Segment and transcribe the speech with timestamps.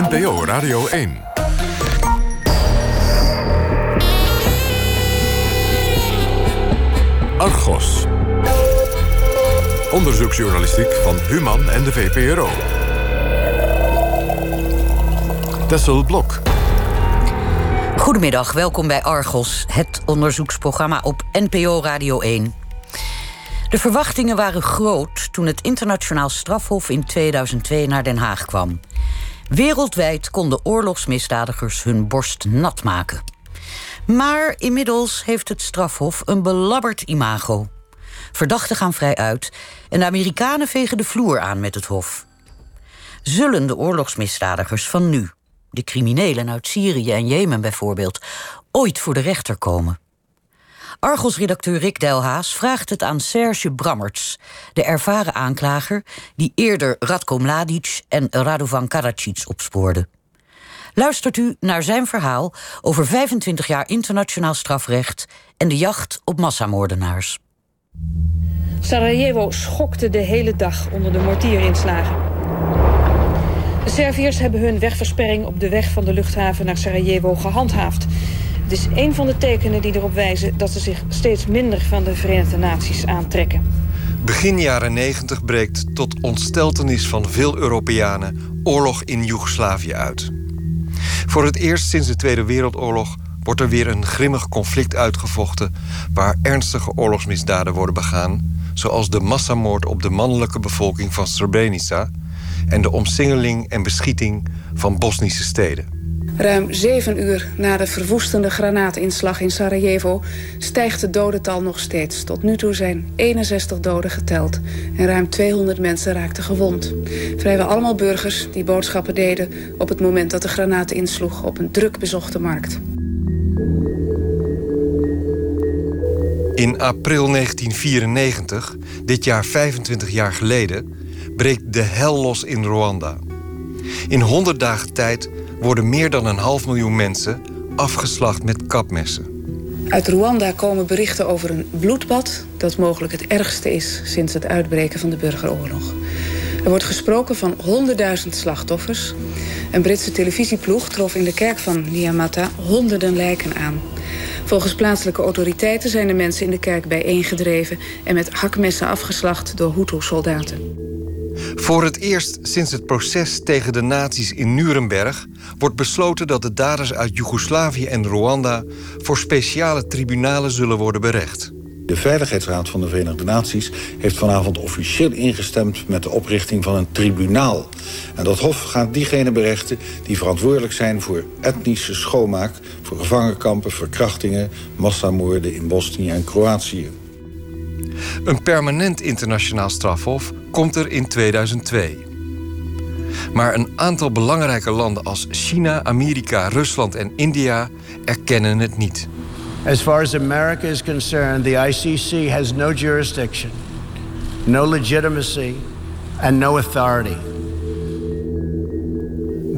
[0.00, 1.22] NPO Radio 1.
[7.38, 8.04] Argos.
[9.92, 12.48] Onderzoeksjournalistiek van Human en de VPRO.
[15.68, 16.40] Tessel Blok.
[17.96, 22.54] Goedemiddag, welkom bij Argos, het onderzoeksprogramma op NPO Radio 1.
[23.68, 28.80] De verwachtingen waren groot toen het internationaal strafhof in 2002 naar Den Haag kwam.
[29.50, 33.22] Wereldwijd konden oorlogsmisdadigers hun borst nat maken.
[34.06, 37.68] Maar inmiddels heeft het strafhof een belabberd imago.
[38.32, 39.52] Verdachten gaan vrij uit
[39.88, 42.26] en de Amerikanen vegen de vloer aan met het hof.
[43.22, 45.30] Zullen de oorlogsmisdadigers van nu,
[45.70, 48.18] de criminelen uit Syrië en Jemen bijvoorbeeld,
[48.70, 49.98] ooit voor de rechter komen?
[51.00, 54.38] Argos-redacteur Rick Delhaas vraagt het aan Serge Brammerts,
[54.72, 56.02] de ervaren aanklager
[56.36, 60.08] die eerder Radko Mladic en Radovan Karadzic opspoorde.
[60.94, 67.38] Luistert u naar zijn verhaal over 25 jaar internationaal strafrecht en de jacht op massamoordenaars.
[68.80, 72.16] Sarajevo schokte de hele dag onder de mortierinslagen.
[73.84, 78.06] De Serviërs hebben hun wegversperring op de weg van de luchthaven naar Sarajevo gehandhaafd.
[78.70, 82.04] Het is een van de tekenen die erop wijzen dat ze zich steeds minder van
[82.04, 83.62] de Verenigde Naties aantrekken.
[84.24, 90.30] Begin jaren 90 breekt tot ontsteltenis van veel Europeanen oorlog in Joegoslavië uit.
[91.26, 95.74] Voor het eerst sinds de Tweede Wereldoorlog wordt er weer een grimmig conflict uitgevochten
[96.12, 102.10] waar ernstige oorlogsmisdaden worden begaan, zoals de massamoord op de mannelijke bevolking van Srebrenica
[102.68, 105.99] en de omsingeling en beschieting van Bosnische steden.
[106.40, 110.22] Ruim zeven uur na de verwoestende granaatinslag in Sarajevo
[110.58, 112.24] stijgt het dodental nog steeds.
[112.24, 114.60] Tot nu toe zijn 61 doden geteld
[114.96, 116.94] en ruim 200 mensen raakten gewond.
[117.36, 121.70] Vrijwel allemaal burgers die boodschappen deden op het moment dat de granaat insloeg op een
[121.70, 122.80] druk bezochte markt.
[126.54, 130.94] In april 1994, dit jaar 25 jaar geleden,
[131.36, 133.18] breekt de hel los in Rwanda.
[134.08, 135.28] In 100 dagen tijd
[135.60, 137.42] worden meer dan een half miljoen mensen
[137.76, 139.38] afgeslacht met kapmessen.
[139.88, 145.00] Uit Rwanda komen berichten over een bloedbad dat mogelijk het ergste is sinds het uitbreken
[145.00, 145.94] van de burgeroorlog.
[146.64, 147.54] Er wordt gesproken van
[148.24, 149.14] 100.000 slachtoffers.
[149.70, 153.80] Een Britse televisieploeg trof in de kerk van Niamata honderden lijken aan.
[154.44, 159.74] Volgens plaatselijke autoriteiten zijn de mensen in de kerk bijeengedreven en met hakmessen afgeslacht door
[159.74, 160.58] Hutu-soldaten.
[161.54, 165.26] Voor het eerst sinds het proces tegen de nazi's in Nuremberg
[165.58, 168.64] wordt besloten dat de daders uit Joegoslavië en Rwanda
[168.98, 171.52] voor speciale tribunalen zullen worden berecht.
[171.90, 176.92] De Veiligheidsraad van de Verenigde Naties heeft vanavond officieel ingestemd met de oprichting van een
[176.92, 177.68] tribunaal.
[178.14, 182.52] En dat hof gaat diegenen berechten die verantwoordelijk zijn voor etnische schoonmaak,
[182.82, 186.90] voor gevangenkampen, verkrachtingen, massamoorden in Bosnië en Kroatië.
[188.24, 191.98] Een permanent internationaal strafhof komt er in 2002.
[193.32, 197.68] Maar een aantal belangrijke landen als China, Amerika, Rusland en India
[198.04, 199.08] erkennen het niet.
[199.66, 203.50] As far as America is concerned, the ICC has no jurisdiction,
[204.44, 205.54] no legitimacy
[206.20, 207.16] and no authority.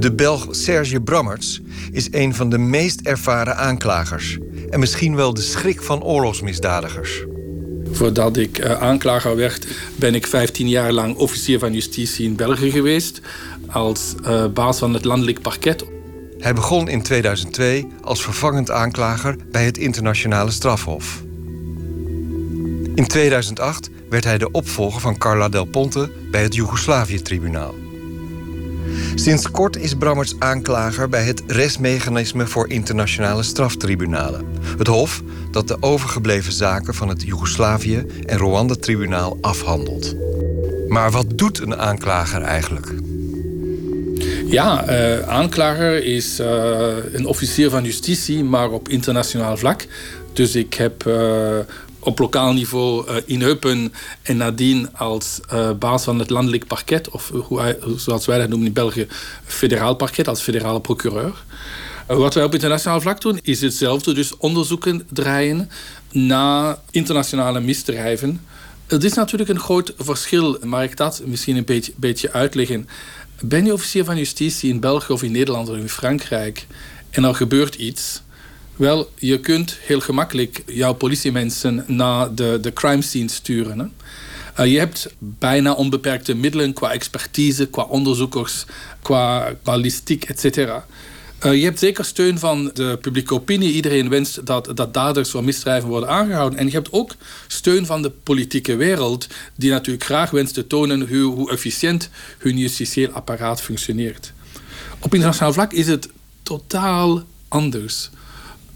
[0.03, 1.61] De Belg Serge Brammerts
[1.93, 4.39] is een van de meest ervaren aanklagers
[4.71, 7.25] en misschien wel de schrik van oorlogsmisdadigers.
[8.03, 12.71] Voordat ik uh, aanklager werd, ben ik 15 jaar lang officier van justitie in België
[12.71, 13.21] geweest.
[13.71, 15.85] Als uh, baas van het landelijk parket.
[16.39, 21.23] Hij begon in 2002 als vervangend aanklager bij het internationale strafhof.
[22.95, 27.75] In 2008 werd hij de opvolger van Carla Del Ponte bij het Joegoslavië-tribunaal.
[29.15, 34.47] Sinds kort is Brammerts aanklager bij het restmechanisme voor internationale straftribunalen.
[34.79, 40.15] Het hof dat de overgebleven zaken van het Joegoslavië- en Rwanda-tribunaal afhandelt.
[40.89, 42.93] Maar wat doet een aanklager eigenlijk?
[44.47, 46.47] Ja, uh, aanklager is uh,
[47.13, 49.87] een officier van justitie, maar op internationaal vlak.
[50.33, 51.59] Dus ik heb uh,
[52.05, 55.41] op lokaal niveau in Eupen en nadien als
[55.79, 59.07] baas van het landelijk parket, of hoe, zoals wij dat noemen in België,
[59.45, 61.45] federaal parket, als federale procureur.
[62.07, 64.13] Wat wij op internationaal vlak doen, is hetzelfde.
[64.13, 65.71] Dus onderzoeken draaien
[66.11, 68.41] naar internationale misdrijven.
[68.87, 72.89] Het is natuurlijk een groot verschil, maar ik dat misschien een beetje, beetje uitleggen.
[73.41, 76.67] Ben je officier van justitie in België of in Nederland of in Frankrijk
[77.11, 78.23] en er gebeurt iets,
[78.77, 83.79] wel, je kunt heel gemakkelijk jouw politiemensen naar de, de crime scene sturen.
[83.79, 83.87] Hè?
[84.61, 88.65] Uh, je hebt bijna onbeperkte middelen qua expertise, qua onderzoekers,
[89.03, 90.57] qua ballistiek, etc.
[90.57, 93.73] Uh, je hebt zeker steun van de publieke opinie.
[93.73, 96.59] Iedereen wenst dat, dat daders van misdrijven worden aangehouden.
[96.59, 97.15] En je hebt ook
[97.47, 99.27] steun van de politieke wereld,
[99.57, 104.33] die natuurlijk graag wenst te tonen hoe, hoe efficiënt hun justitieel apparaat functioneert.
[105.01, 106.09] Op internationaal vlak is het
[106.43, 108.11] totaal anders.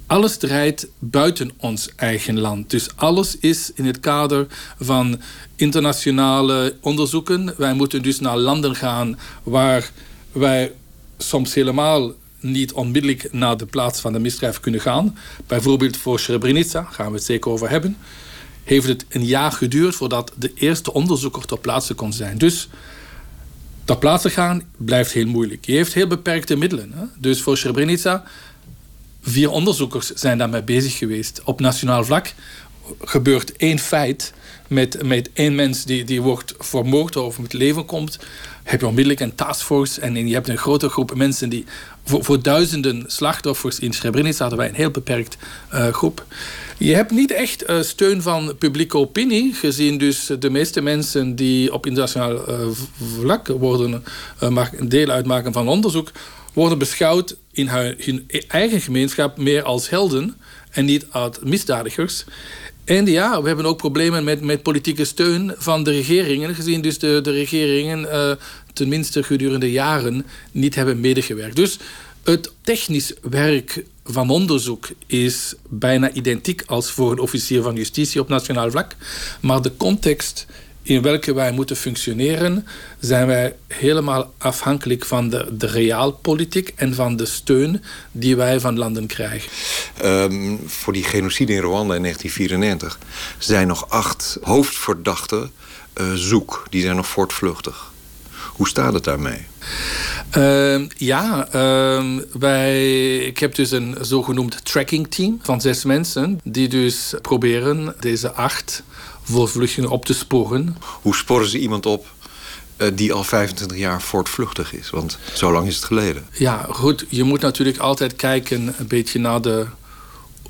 [0.06, 2.70] Alles draait buiten ons eigen land.
[2.70, 4.46] Dus alles is in het kader
[4.80, 5.20] van
[5.56, 7.54] internationale onderzoeken.
[7.56, 9.90] Wij moeten dus naar landen gaan waar
[10.32, 10.72] wij
[11.18, 15.18] soms helemaal niet onmiddellijk naar de plaats van de misdrijf kunnen gaan.
[15.46, 17.96] Bijvoorbeeld voor Srebrenica, gaan we het zeker over hebben.
[18.64, 22.38] Heeft het een jaar geduurd voordat de eerste onderzoeker ter plaatse kon zijn.
[22.38, 22.68] Dus
[23.84, 25.66] ter plaatse gaan blijft heel moeilijk.
[25.66, 26.92] Je heeft heel beperkte middelen.
[26.94, 27.04] Hè?
[27.18, 28.24] Dus voor Srebrenica,
[29.26, 31.40] vier onderzoekers zijn daarmee bezig geweest.
[31.44, 32.34] Op nationaal vlak
[33.00, 34.32] gebeurt één feit
[34.68, 38.18] met, met één mens die, die wordt vermoord of met leven komt
[38.66, 41.64] heb je onmiddellijk een taskforce en je hebt een grote groep mensen die
[42.04, 45.36] voor, voor duizenden slachtoffers in Srebrenica hadden wij een heel beperkt
[45.74, 46.24] uh, groep.
[46.78, 51.72] Je hebt niet echt uh, steun van publieke opinie, gezien dus de meeste mensen die
[51.72, 52.66] op internationaal uh,
[53.20, 54.04] vlak worden,
[54.80, 56.10] deel uitmaken van onderzoek,
[56.56, 60.36] worden beschouwd in hun eigen gemeenschap meer als helden
[60.70, 62.24] en niet als misdadigers.
[62.84, 66.98] En ja, we hebben ook problemen met, met politieke steun van de regeringen, gezien dus
[66.98, 68.30] de, de regeringen uh,
[68.72, 71.56] tenminste gedurende jaren niet hebben medegewerkt.
[71.56, 71.78] Dus
[72.22, 78.28] het technisch werk van onderzoek is bijna identiek als voor een officier van justitie op
[78.28, 78.96] nationaal vlak.
[79.40, 80.46] Maar de context
[80.86, 82.66] in welke wij moeten functioneren,
[83.00, 88.78] zijn wij helemaal afhankelijk van de, de realpolitiek en van de steun die wij van
[88.78, 89.50] landen krijgen.
[90.04, 92.98] Um, voor die genocide in Rwanda in 1994
[93.38, 95.50] zijn nog acht hoofdverdachten
[96.00, 96.66] uh, zoek.
[96.70, 97.92] Die zijn nog voortvluchtig.
[98.56, 99.46] Hoe staat het daarmee?
[100.36, 106.40] Uh, ja, uh, wij, ik heb dus een zogenoemd tracking team van zes mensen...
[106.44, 108.82] die dus proberen deze acht
[109.30, 110.76] voortvluchtelingen op te sporen.
[111.02, 112.06] Hoe sporen ze iemand op
[112.78, 114.90] uh, die al 25 jaar voortvluchtig is?
[114.90, 116.26] Want zo lang is het geleden.
[116.32, 117.04] Ja, goed.
[117.08, 119.66] Je moet natuurlijk altijd kijken een beetje naar de,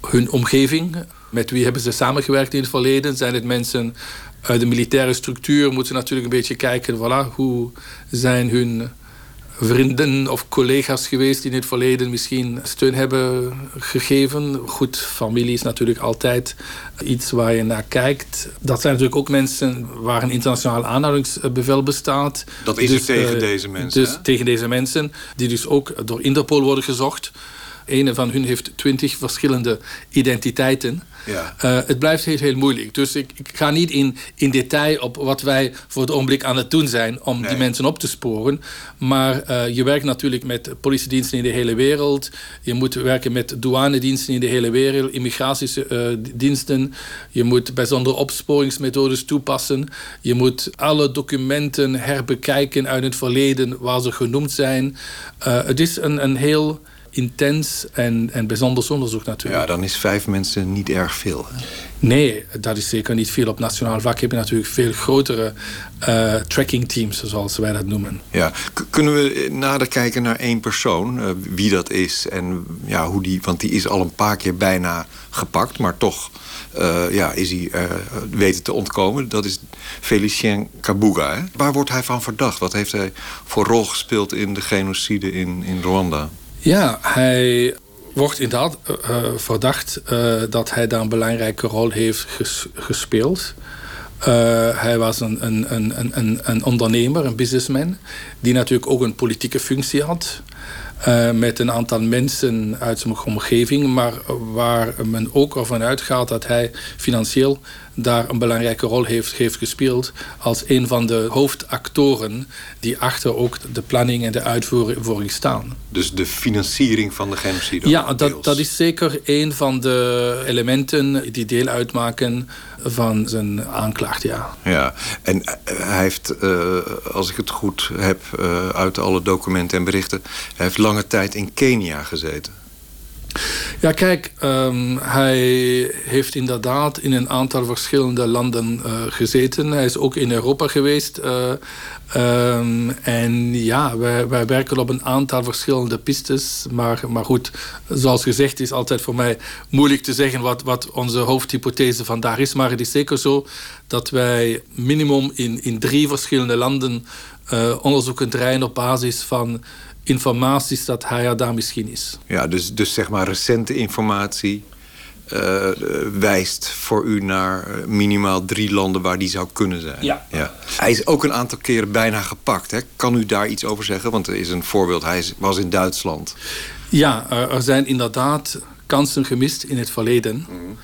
[0.00, 0.96] hun omgeving.
[1.30, 3.16] Met wie hebben ze samengewerkt in het verleden?
[3.16, 3.96] Zijn het mensen
[4.40, 5.72] uit de militaire structuur?
[5.72, 7.70] Moeten natuurlijk een beetje kijken, voilà, hoe
[8.10, 8.90] zijn hun
[9.60, 14.60] vrienden of collega's geweest die in het verleden misschien steun hebben gegeven.
[14.66, 16.56] Goed, familie is natuurlijk altijd
[17.04, 18.48] iets waar je naar kijkt.
[18.60, 22.44] Dat zijn natuurlijk ook mensen waar een internationaal aanhoudingsbevel bestaat.
[22.64, 24.02] Dat is dus, tegen uh, deze mensen.
[24.02, 27.30] Dus tegen deze mensen, die dus ook door Interpol worden gezocht.
[27.86, 31.02] Een van hun heeft twintig verschillende identiteiten.
[31.26, 31.54] Ja.
[31.64, 32.94] Uh, het blijft heel, heel moeilijk.
[32.94, 36.56] Dus ik, ik, ga niet in, in detail op wat wij voor het ogenblik aan
[36.56, 37.48] het doen zijn om nee.
[37.48, 38.60] die mensen op te sporen.
[38.98, 42.30] Maar uh, je werkt natuurlijk met politiediensten in de hele wereld.
[42.62, 46.94] Je moet werken met douanediensten in de hele wereld, immigratiediensten.
[47.30, 49.88] Je moet bijzondere opsporingsmethodes toepassen.
[50.20, 54.96] Je moet alle documenten herbekijken uit het verleden waar ze genoemd zijn.
[55.46, 56.80] Uh, het is een, een heel
[57.16, 59.60] intens en, en bijzonder onderzoek natuurlijk.
[59.60, 61.46] Ja, dan is vijf mensen niet erg veel.
[61.52, 61.64] Hè?
[61.98, 63.48] Nee, dat is zeker niet veel.
[63.48, 65.52] Op nationaal vlak heb je natuurlijk veel grotere
[66.08, 68.20] uh, tracking teams, zoals wij dat noemen.
[68.30, 68.52] Ja.
[68.90, 73.40] kunnen we nader kijken naar één persoon, uh, wie dat is en ja, hoe die,
[73.42, 76.30] want die is al een paar keer bijna gepakt, maar toch
[76.78, 77.70] uh, ja, is hij
[78.30, 79.28] weten te ontkomen.
[79.28, 79.60] Dat is
[80.00, 81.34] Felicien Kabuga.
[81.34, 81.42] Hè?
[81.54, 82.58] Waar wordt hij van verdacht?
[82.58, 83.12] Wat heeft hij
[83.44, 86.28] voor rol gespeeld in de genocide in, in Rwanda?
[86.66, 87.74] Ja, hij
[88.12, 93.54] wordt inderdaad uh, verdacht uh, dat hij daar een belangrijke rol heeft ges gespeeld.
[94.74, 97.96] Hij was een, een, een, een, een ondernemer, een businessman,
[98.40, 100.40] die natuurlijk ook een politieke functie had.
[101.08, 104.12] Uh, met een aantal mensen uit zijn omgeving, maar
[104.52, 107.60] waar men ook ervan uitgaat dat hij financieel
[107.94, 112.46] daar een belangrijke rol heeft, heeft gespeeld als een van de hoofdactoren
[112.80, 115.76] die achter ook de planning en de uitvoering staan.
[115.88, 117.88] Dus de financiering van de genocide?
[117.88, 122.48] Ja, dat, dat is zeker een van de elementen die deel uitmaken
[122.90, 124.50] van zijn aanklacht, ja.
[124.62, 126.78] Ja, en eh, hij heeft, uh,
[127.12, 130.22] als ik het goed heb uh, uit alle documenten en berichten...
[130.56, 132.52] hij heeft lange tijd in Kenia gezeten.
[133.80, 135.38] Ja, kijk, um, hij
[136.04, 139.70] heeft inderdaad in een aantal verschillende landen uh, gezeten.
[139.70, 141.20] Hij is ook in Europa geweest.
[141.24, 141.50] Uh,
[142.16, 146.66] um, en ja, wij, wij, werken op een aantal verschillende pistes.
[146.70, 147.50] Maar, maar goed,
[147.88, 149.38] zoals gezegd is altijd voor mij
[149.68, 152.54] moeilijk te zeggen wat, wat onze hoofdhypothese vandaag is.
[152.54, 153.46] Maar het is zeker zo
[153.86, 157.06] dat wij minimum in, in drie verschillende landen
[157.52, 159.62] uh, onderzoeken draaien op basis van
[160.08, 162.18] informaties dat hij er daar misschien is.
[162.26, 164.64] Ja, dus, dus zeg maar recente informatie
[165.32, 165.68] uh,
[166.18, 169.96] wijst voor u naar eh, minimaal drie landen waar die zou kunnen zijn.
[170.00, 170.26] Ja.
[170.30, 170.54] ja.
[170.76, 172.70] Hij is ook een aantal keren bijna gepakt.
[172.70, 172.78] Hè?
[172.96, 174.10] Kan u daar iets over zeggen?
[174.10, 176.34] Want er is een voorbeeld, hij was in Duitsland.
[176.88, 180.46] Ja, er zijn inderdaad kansen gemist in het verleden.
[180.50, 180.76] Mm.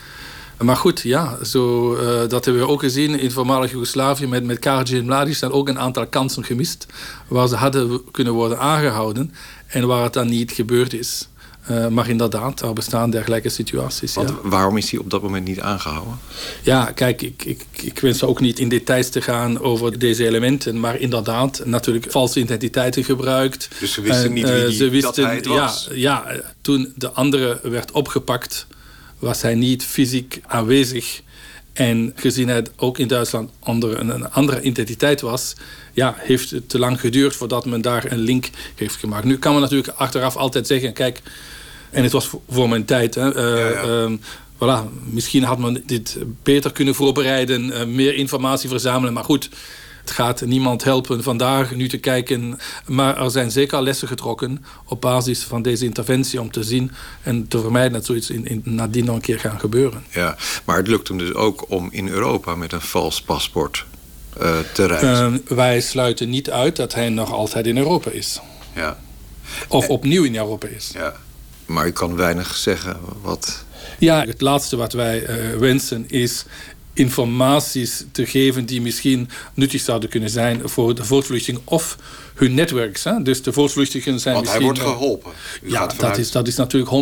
[0.63, 4.59] Maar goed, ja, zo, uh, dat hebben we ook gezien in voormalig Joegoslavië met, met
[4.59, 6.87] Karadžić en Mladić zijn ook een aantal kansen gemist
[7.29, 9.35] waar ze hadden kunnen worden aangehouden
[9.67, 11.29] en waar het dan niet gebeurd is.
[11.71, 14.15] Uh, maar inderdaad, er bestaan dergelijke situaties.
[14.15, 16.19] Want waarom is hij op dat moment niet aangehouden?
[16.63, 20.81] Ja, kijk, ik, ik, ik wens ook niet in details te gaan over deze elementen.
[20.81, 23.69] Maar inderdaad, natuurlijk valse identiteiten gebruikt.
[23.81, 25.89] Dus ze wisten niet wie die, uh, ze wisten, dat hij het was?
[25.91, 28.67] Ja, ja, toen de andere werd opgepakt
[29.23, 31.23] was hij niet fysiek aanwezig.
[31.73, 35.55] En gezien hij ook in Duitsland onder een, andere identiteit was,
[35.93, 39.25] ja, heeft het te lang geduurd voordat men daar een link heeft gemaakt.
[39.25, 41.21] Nu kan men natuurlijk achteraf altijd zeggen: kijk,
[41.91, 43.15] en het was voor mijn tijd.
[43.15, 44.21] Hè, uh, Um,
[44.55, 49.13] voilà, misschien had men dit beter kunnen voorbereiden, uh, meer informatie verzamelen.
[49.13, 49.49] Maar goed,
[50.03, 52.59] het gaat niemand helpen vandaag nu te kijken.
[52.87, 56.91] Maar er zijn zeker lessen getrokken op basis van deze interventie om te zien
[57.23, 60.05] en te vermijden dat zoiets in, in, nadien nog een keer gaat gebeuren.
[60.11, 63.85] Ja, maar het lukt hem dus ook om in Europa met een vals paspoort
[64.43, 65.33] uh, te reizen.
[65.33, 68.41] Uh, wij sluiten niet uit dat hij nog altijd in Europa is.
[68.75, 68.99] Ja.
[69.69, 70.91] Of opnieuw in Europa is.
[70.95, 71.15] Ja.
[71.67, 73.65] Maar je kan weinig zeggen wat.
[73.99, 76.45] Ja, het laatste wat wij uh, wensen is
[76.93, 81.99] informaties te geven die misschien nuttig zouden kunnen zijn voor de voortvluchting of
[82.35, 83.05] hun netwerks.
[83.05, 83.23] Hè?
[83.23, 84.67] Dus de voortvluchtigen zijn Want misschien...
[84.67, 85.33] hij wordt geholpen.
[85.63, 86.93] U ja, dat, is, dat is natuurlijk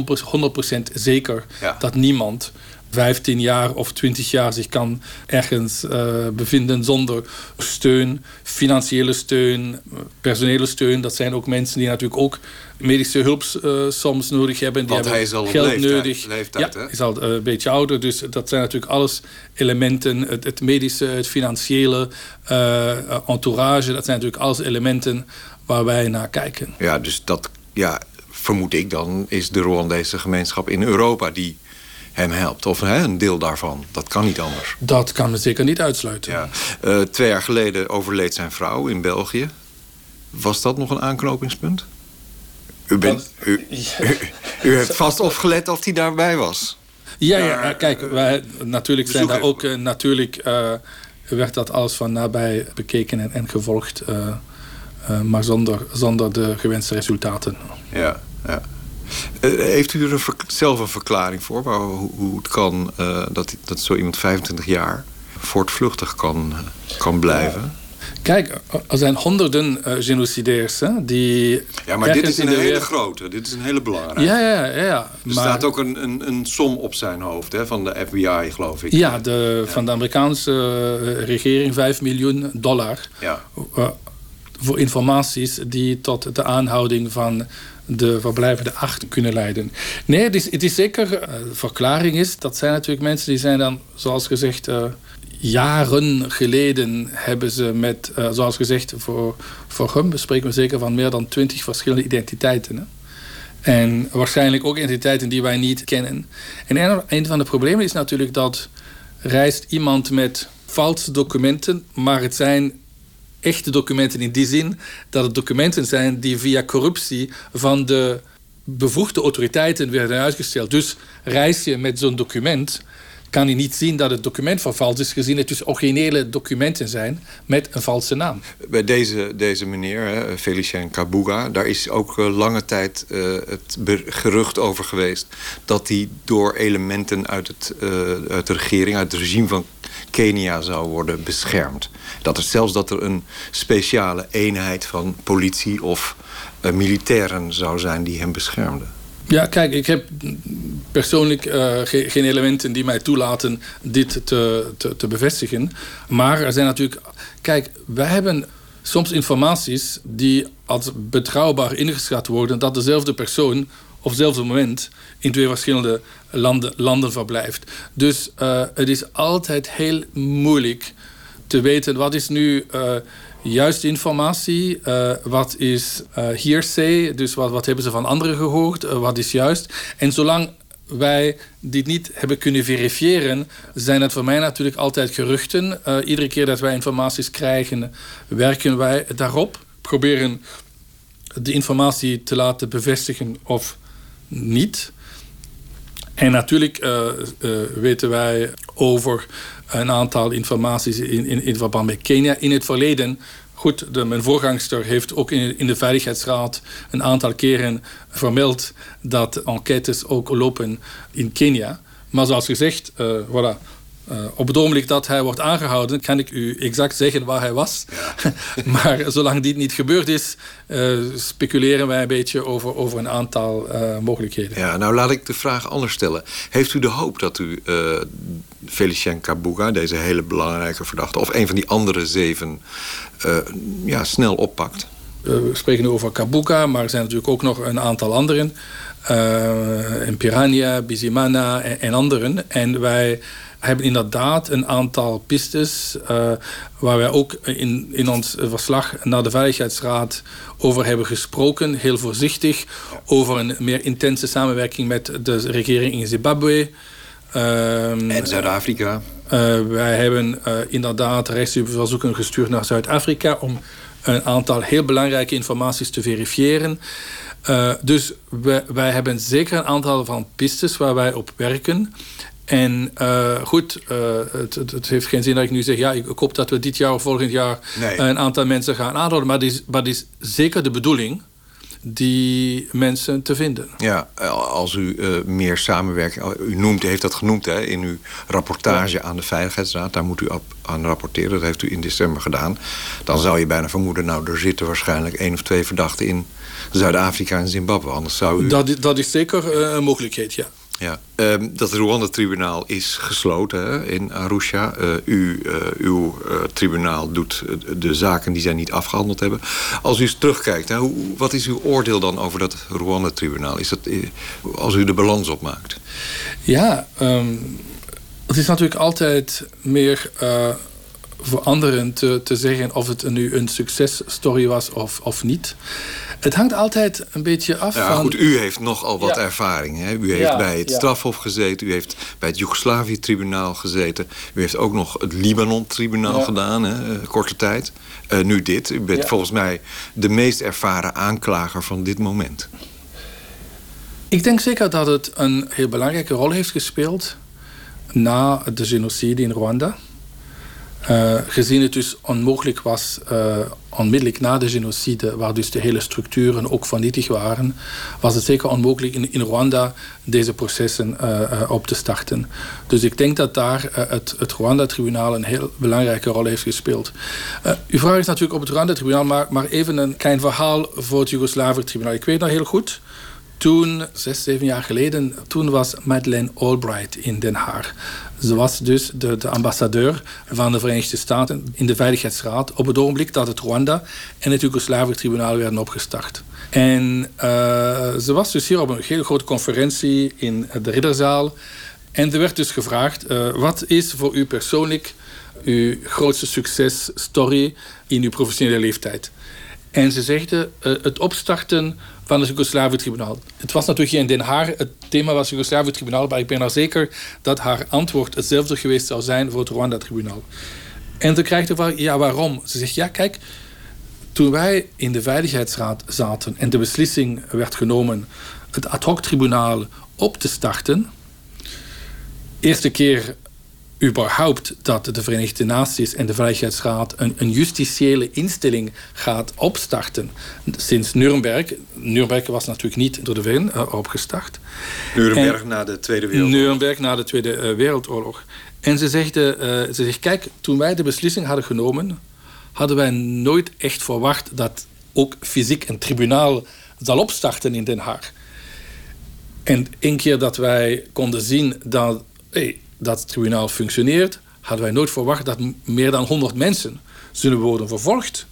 [0.73, 1.77] 100% zeker ja.
[1.79, 2.53] dat niemand
[2.91, 7.25] 15 jaar of 20 jaar zich kan ergens uh, bevinden zonder
[7.57, 9.81] steun, financiële steun,
[10.21, 11.01] personele steun.
[11.01, 12.39] Dat zijn ook mensen die natuurlijk ook
[12.77, 14.87] medische hulp uh, soms nodig hebben.
[14.87, 16.27] Die Want hebben hij is al geld leeftijd, nodig.
[16.27, 16.91] leeftijd, ja, hè?
[16.91, 18.01] is al uh, een beetje ouder.
[18.01, 19.21] Dus dat zijn natuurlijk alles
[19.55, 20.21] elementen.
[20.21, 22.09] Het, het medische, het financiële,
[23.27, 23.93] entourage.
[23.93, 25.27] Dat zijn natuurlijk alles elementen
[25.67, 26.75] waar wij naar kijken.
[26.79, 31.57] Ja, dus dat ja, vermoed ik dan is de Rwandese gemeenschap in Europa die
[32.13, 32.67] hem helpt.
[32.67, 33.85] Of hè, een deel daarvan.
[33.91, 34.77] Dat kan niet anders.
[34.79, 36.33] Dat kan me zeker niet uitsluiten.
[36.33, 36.49] Ja.
[36.85, 39.49] Uh, twee jaar geleden overleed zijn vrouw in België.
[40.31, 41.85] Was dat nog een aanknopingspunt?
[42.87, 43.67] U, bent, u,
[44.01, 44.19] u,
[44.63, 46.79] u heeft vast opgelet of hij daarbij was.
[47.19, 49.63] Ja, ja kijk, wij, natuurlijk zijn daar ook...
[49.63, 50.73] Uh, natuurlijk uh,
[51.29, 54.03] werd dat alles van nabij bekeken en, en gevolgd.
[55.23, 57.57] maar zonder, zonder de gewenste resultaten.
[57.93, 58.63] Ja, ja.
[59.41, 63.81] Uh, heeft u er zelf een verklaring voor waar, hoe, het kan uh, dat, dat
[63.81, 65.05] zo iemand 25 jaar
[65.39, 66.53] voortvluchtig kan,
[66.99, 67.73] kan blijven?
[68.23, 71.63] Kijk, er zijn honderden uh, genocideers hè, die.
[71.87, 74.23] Ja, maar dit is een hele grote, dit is een hele belangrijke.
[74.23, 74.85] Ja, ja, ja.
[74.85, 74.99] ja.
[74.99, 75.33] Er maar...
[75.33, 78.93] staat ook een, een, een, som op zijn hoofd hè, van de FBI, geloof ik.
[78.93, 79.73] Ja, de, ja.
[79.73, 82.99] van de Amerikaanse regering 5 miljoen dollar.
[83.21, 83.43] Ja.
[84.61, 87.47] voor informaties die tot de aanhouding van
[87.97, 89.73] de verblijvende acht kunnen leiden.
[90.05, 94.27] Nee, het is, zeker, de verklaring is, dat zijn natuurlijk mensen die zijn dan, zoals
[94.27, 94.85] gezegd, uh,
[95.39, 99.37] jaren geleden hebben ze met, uh, zoals gezegd, voor,
[99.69, 102.77] voor hem bespreken we zeker van meer dan twintig verschillende identiteiten.
[102.77, 102.83] Hè?
[103.61, 106.27] En waarschijnlijk ook identiteiten die wij niet kennen.
[106.67, 108.69] En een van de problemen is natuurlijk dat
[109.19, 112.80] reist iemand met valse documenten, maar het zijn
[113.41, 114.79] echte documenten in die zin
[115.11, 118.21] dat het documenten zijn die via corruptie van de
[118.65, 120.71] bevoegde autoriteiten werden uitgesteld.
[120.71, 122.81] Dus reis je met zo'n document,
[123.31, 127.23] kan je niet zien dat het document vervals is, gezien het dus originele documenten zijn
[127.47, 128.41] met een valse naam.
[128.69, 134.59] Bij deze, deze meneer, Felicien Kabuga, daar is ook uh, lange tijd uh, het gerucht
[134.59, 135.27] over geweest
[135.65, 137.91] dat hij door elementen uit, het, uh,
[138.29, 139.65] uit de regering, uit het regime van
[140.11, 141.91] Kenia zou worden beschermd.
[142.23, 146.17] Dat er zelfs dat er een speciale eenheid van politie of
[146.61, 148.93] uh, militairen zou zijn die hem beschermden.
[149.27, 150.09] Ja, kijk, ik heb
[150.93, 155.71] persoonlijk ge geen elementen die mij toelaten dit te, te, te, bevestigen.
[156.09, 157.01] Maar er zijn natuurlijk.
[157.41, 158.47] Kijk, wij hebben
[158.83, 163.69] soms informaties die als betrouwbaar ingeschat worden dat dezelfde persoon
[164.03, 164.89] op hetzelfde moment
[165.19, 167.71] in twee verschillende landen, landen verblijft.
[167.93, 170.95] Dus uh, het is altijd heel moeilijk
[171.47, 172.93] te weten wat is nu uh,
[173.43, 179.19] juiste informatie, uh, wat is hearsay, dus wat, wat hebben ze van anderen gehoord, wat
[179.19, 179.75] is juist.
[179.97, 180.51] En zolang
[180.85, 185.81] wij dit niet hebben kunnen verifiëren, zijn het voor mij natuurlijk altijd geruchten.
[186.05, 187.95] Iedere keer dat wij informaties krijgen,
[188.29, 189.59] werken wij daarop.
[189.81, 190.43] Proberen
[191.35, 193.79] de informatie te laten bevestigen of
[194.31, 194.93] niet.
[196.15, 197.07] En natuurlijk uh,
[197.39, 199.27] uh, weten wij over
[199.67, 202.37] een aantal informaties in, in, in verband met Kenia.
[202.39, 203.19] In het verleden
[203.61, 209.37] Goed, de, mijn voorgangster heeft ook in, in, de Veiligheidsraad een aantal keren vermeld dat
[209.37, 211.81] enquêtes ook lopen in Kenia.
[212.11, 213.59] Maar zoals gezegd, uh, voilà,
[214.11, 217.53] uh, op het ogenblik dat hij wordt aangehouden, kan ik u exact zeggen waar hij
[217.53, 217.85] was.
[218.65, 220.37] maar zolang dit niet gebeurd is,
[220.67, 224.59] uh, speculeren wij een beetje over, over een aantal uh, mogelijkheden.
[224.59, 226.23] Ja, nou laat ik de vraag anders stellen.
[226.51, 227.63] Heeft u de hoop dat u
[228.67, 232.61] Felicien Kabuga, deze hele belangrijke verdachte, of een van die andere zeven,
[233.85, 234.87] ja, snel oppakt?
[235.23, 238.53] we spreken nu over Kabuga, maar er zijn natuurlijk ook nog een aantal anderen.
[239.11, 242.51] Uh, Piranha, Bizimana en, en anderen.
[242.51, 243.21] En wij
[243.61, 246.33] hebben inderdaad een aantal pistes uh,
[246.79, 250.23] waar wij ook in, in ons verslag naar de Veiligheidsraad
[250.59, 251.75] over hebben gesproken.
[251.75, 252.65] Heel voorzichtig
[253.07, 256.71] over een meer intense samenwerking met de regering in Zimbabwe.
[257.37, 259.03] Um, en Zuid-Afrika.
[259.25, 263.61] Uh, wij hebben uh, inderdaad rechtsverzoeken gestuurd naar Zuid-Afrika om
[264.03, 266.81] een aantal heel belangrijke informaties te verifiëren.
[267.51, 271.95] Uh, dus wij, wij, hebben zeker een aantal van pistes waar wij op werken.
[272.51, 273.99] En uh, goed, uh,
[274.33, 275.77] het, het, heeft geen zin dat ik nu zeg...
[275.77, 277.99] ja, ik hoop dat we dit jaar of volgend jaar nee.
[277.99, 279.27] een aantal mensen gaan aanhouden.
[279.27, 281.23] Maar het is, maar is zeker de bedoeling
[281.83, 283.69] die mensen te vinden.
[283.79, 284.09] Ja,
[284.51, 286.35] als u uh, meer samenwerking...
[286.41, 289.03] U noemt, heeft dat genoemd hè, in uw rapportage ja.
[289.03, 289.93] aan de Veiligheidsraad.
[289.93, 291.31] Daar moet u op, aan rapporteren.
[291.31, 292.59] Dat heeft u in december gedaan.
[293.05, 294.05] Dan zou je bijna vermoeden...
[294.05, 296.27] nou, er zitten waarschijnlijk één of twee verdachten in...
[296.73, 297.91] Zuid-Afrika en Zimbabwe.
[297.91, 298.47] Anders zou u...
[298.47, 300.47] Dat, dat is zeker een mogelijkheid, ja.
[300.81, 304.75] Ja, um, dat Rwanda-tribunaal is gesloten in Arusha.
[304.79, 307.43] Uh, u, uh, uw uh, tribunaal doet
[307.77, 309.41] de zaken die zij niet afgehandeld hebben.
[309.83, 313.59] Als u eens terugkijkt, hè, hoe, wat is uw oordeel dan over dat Rwanda-tribunaal?
[313.59, 313.79] Is dat,
[314.55, 315.77] als u de balans opmaakt?
[316.43, 317.59] Ja, um,
[318.27, 320.11] het is natuurlijk altijd meer
[321.23, 325.55] voor anderen te, te zeggen of het nu een successtory was of, of niet.
[326.21, 328.01] Het hangt altijd een beetje af ja, van...
[328.01, 329.23] Goed, u heeft nogal wat ja.
[329.23, 329.79] ervaring.
[329.79, 329.93] Hè?
[329.93, 331.67] U heeft ja, bij het strafhof gezeten.
[331.67, 334.09] U heeft bij het Joegoslavië-tribunaal gezeten.
[334.35, 336.99] U heeft ook nog het Libanon-tribunaal gedaan, hè?
[336.99, 337.73] korte tijd.
[338.13, 338.71] Uh, nu dit.
[338.71, 339.61] U bent volgens mij
[339.93, 342.49] de meest ervaren aanklager van dit moment.
[344.09, 347.17] Ik denk zeker dat het een heel belangrijke rol heeft gespeeld...
[347.93, 349.77] na de genocide in Rwanda...
[350.91, 353.37] Uh, gezien het dus onmogelijk was, uh,
[353.69, 357.57] onmiddellijk na de genocide, waar dus de hele structuren ook vernietigd waren,
[358.01, 362.27] was het zeker onmogelijk in, in Rwanda deze processen uh, op te starten.
[362.67, 366.93] Dus ik denk dat daar het, het Rwanda-tribunaal een heel belangrijke rol heeft gespeeld.
[367.69, 371.11] uw vraag is natuurlijk op het Rwanda-tribunaal, maar, maar even een klein verhaal voor het
[371.11, 371.95] Joegoslavië-tribunaal.
[371.95, 372.81] Ik weet nog heel goed
[373.41, 377.75] toen, zes, zeven jaar geleden, toen was Madeleine Albright in Den Haag.
[378.23, 382.79] Ze was dus de, de, ambassadeur van de Verenigde Staten in de Veiligheidsraad op het
[382.79, 383.83] ogenblik dat het Rwanda
[384.19, 386.23] en het Joegoslavië-tribunaal werden opgestart.
[386.51, 391.35] En uh, ze was dus hier op een hele grote conferentie in de Ridderzaal.
[391.93, 394.95] En er werd dus gevraagd, uh, wat is voor u persoonlijk
[395.45, 397.55] uw grootste successtory
[397.87, 399.11] in uw professionele leeftijd?
[399.71, 401.79] En ze zegde, uh, het opstarten
[402.11, 403.19] van het Joegoslavië-tribunaal.
[403.37, 406.51] Het was natuurlijk in Den Haag, het thema was het Joegoslavië-tribunaal, maar ik ben er
[406.51, 406.89] zeker
[407.23, 410.23] dat haar antwoord hetzelfde geweest zou zijn voor het Rwanda-tribunaal.
[410.99, 412.43] En dan krijgt vraag, ja waarom?
[412.45, 413.19] Ze zegt, ja kijk,
[414.13, 418.09] toen wij in de Veiligheidsraad zaten en de beslissing werd genomen
[418.51, 420.91] het ad hoc-tribunaal op te starten,
[422.41, 423.17] eerste keer
[423.83, 430.11] überhaupt dat de Verenigde Naties en de Veiligheidsraad een, een justitiële instelling gaat opstarten
[430.57, 431.53] sinds Nuremberg.
[431.75, 434.39] Nuremberg was natuurlijk niet door de VN uh, opgestart.
[434.97, 436.41] Nuremberg en, na de Tweede Wereldoorlog.
[436.41, 438.25] Nuremberg na de Tweede uh, Wereldoorlog.
[438.61, 441.99] En ze zegt, uh, ze zegt, kijk, toen wij de beslissing hadden genomen,
[442.53, 446.45] hadden wij nooit echt verwacht dat ook fysiek een tribunaal
[446.79, 448.13] zal opstarten in Den Haag.
[449.43, 454.75] En één keer dat wij konden zien dat hey, dat het tribunaal functioneert, hadden wij
[454.75, 456.81] nooit verwacht dat meer dan 100 mensen
[457.13, 458.27] zullen worden vervolgd.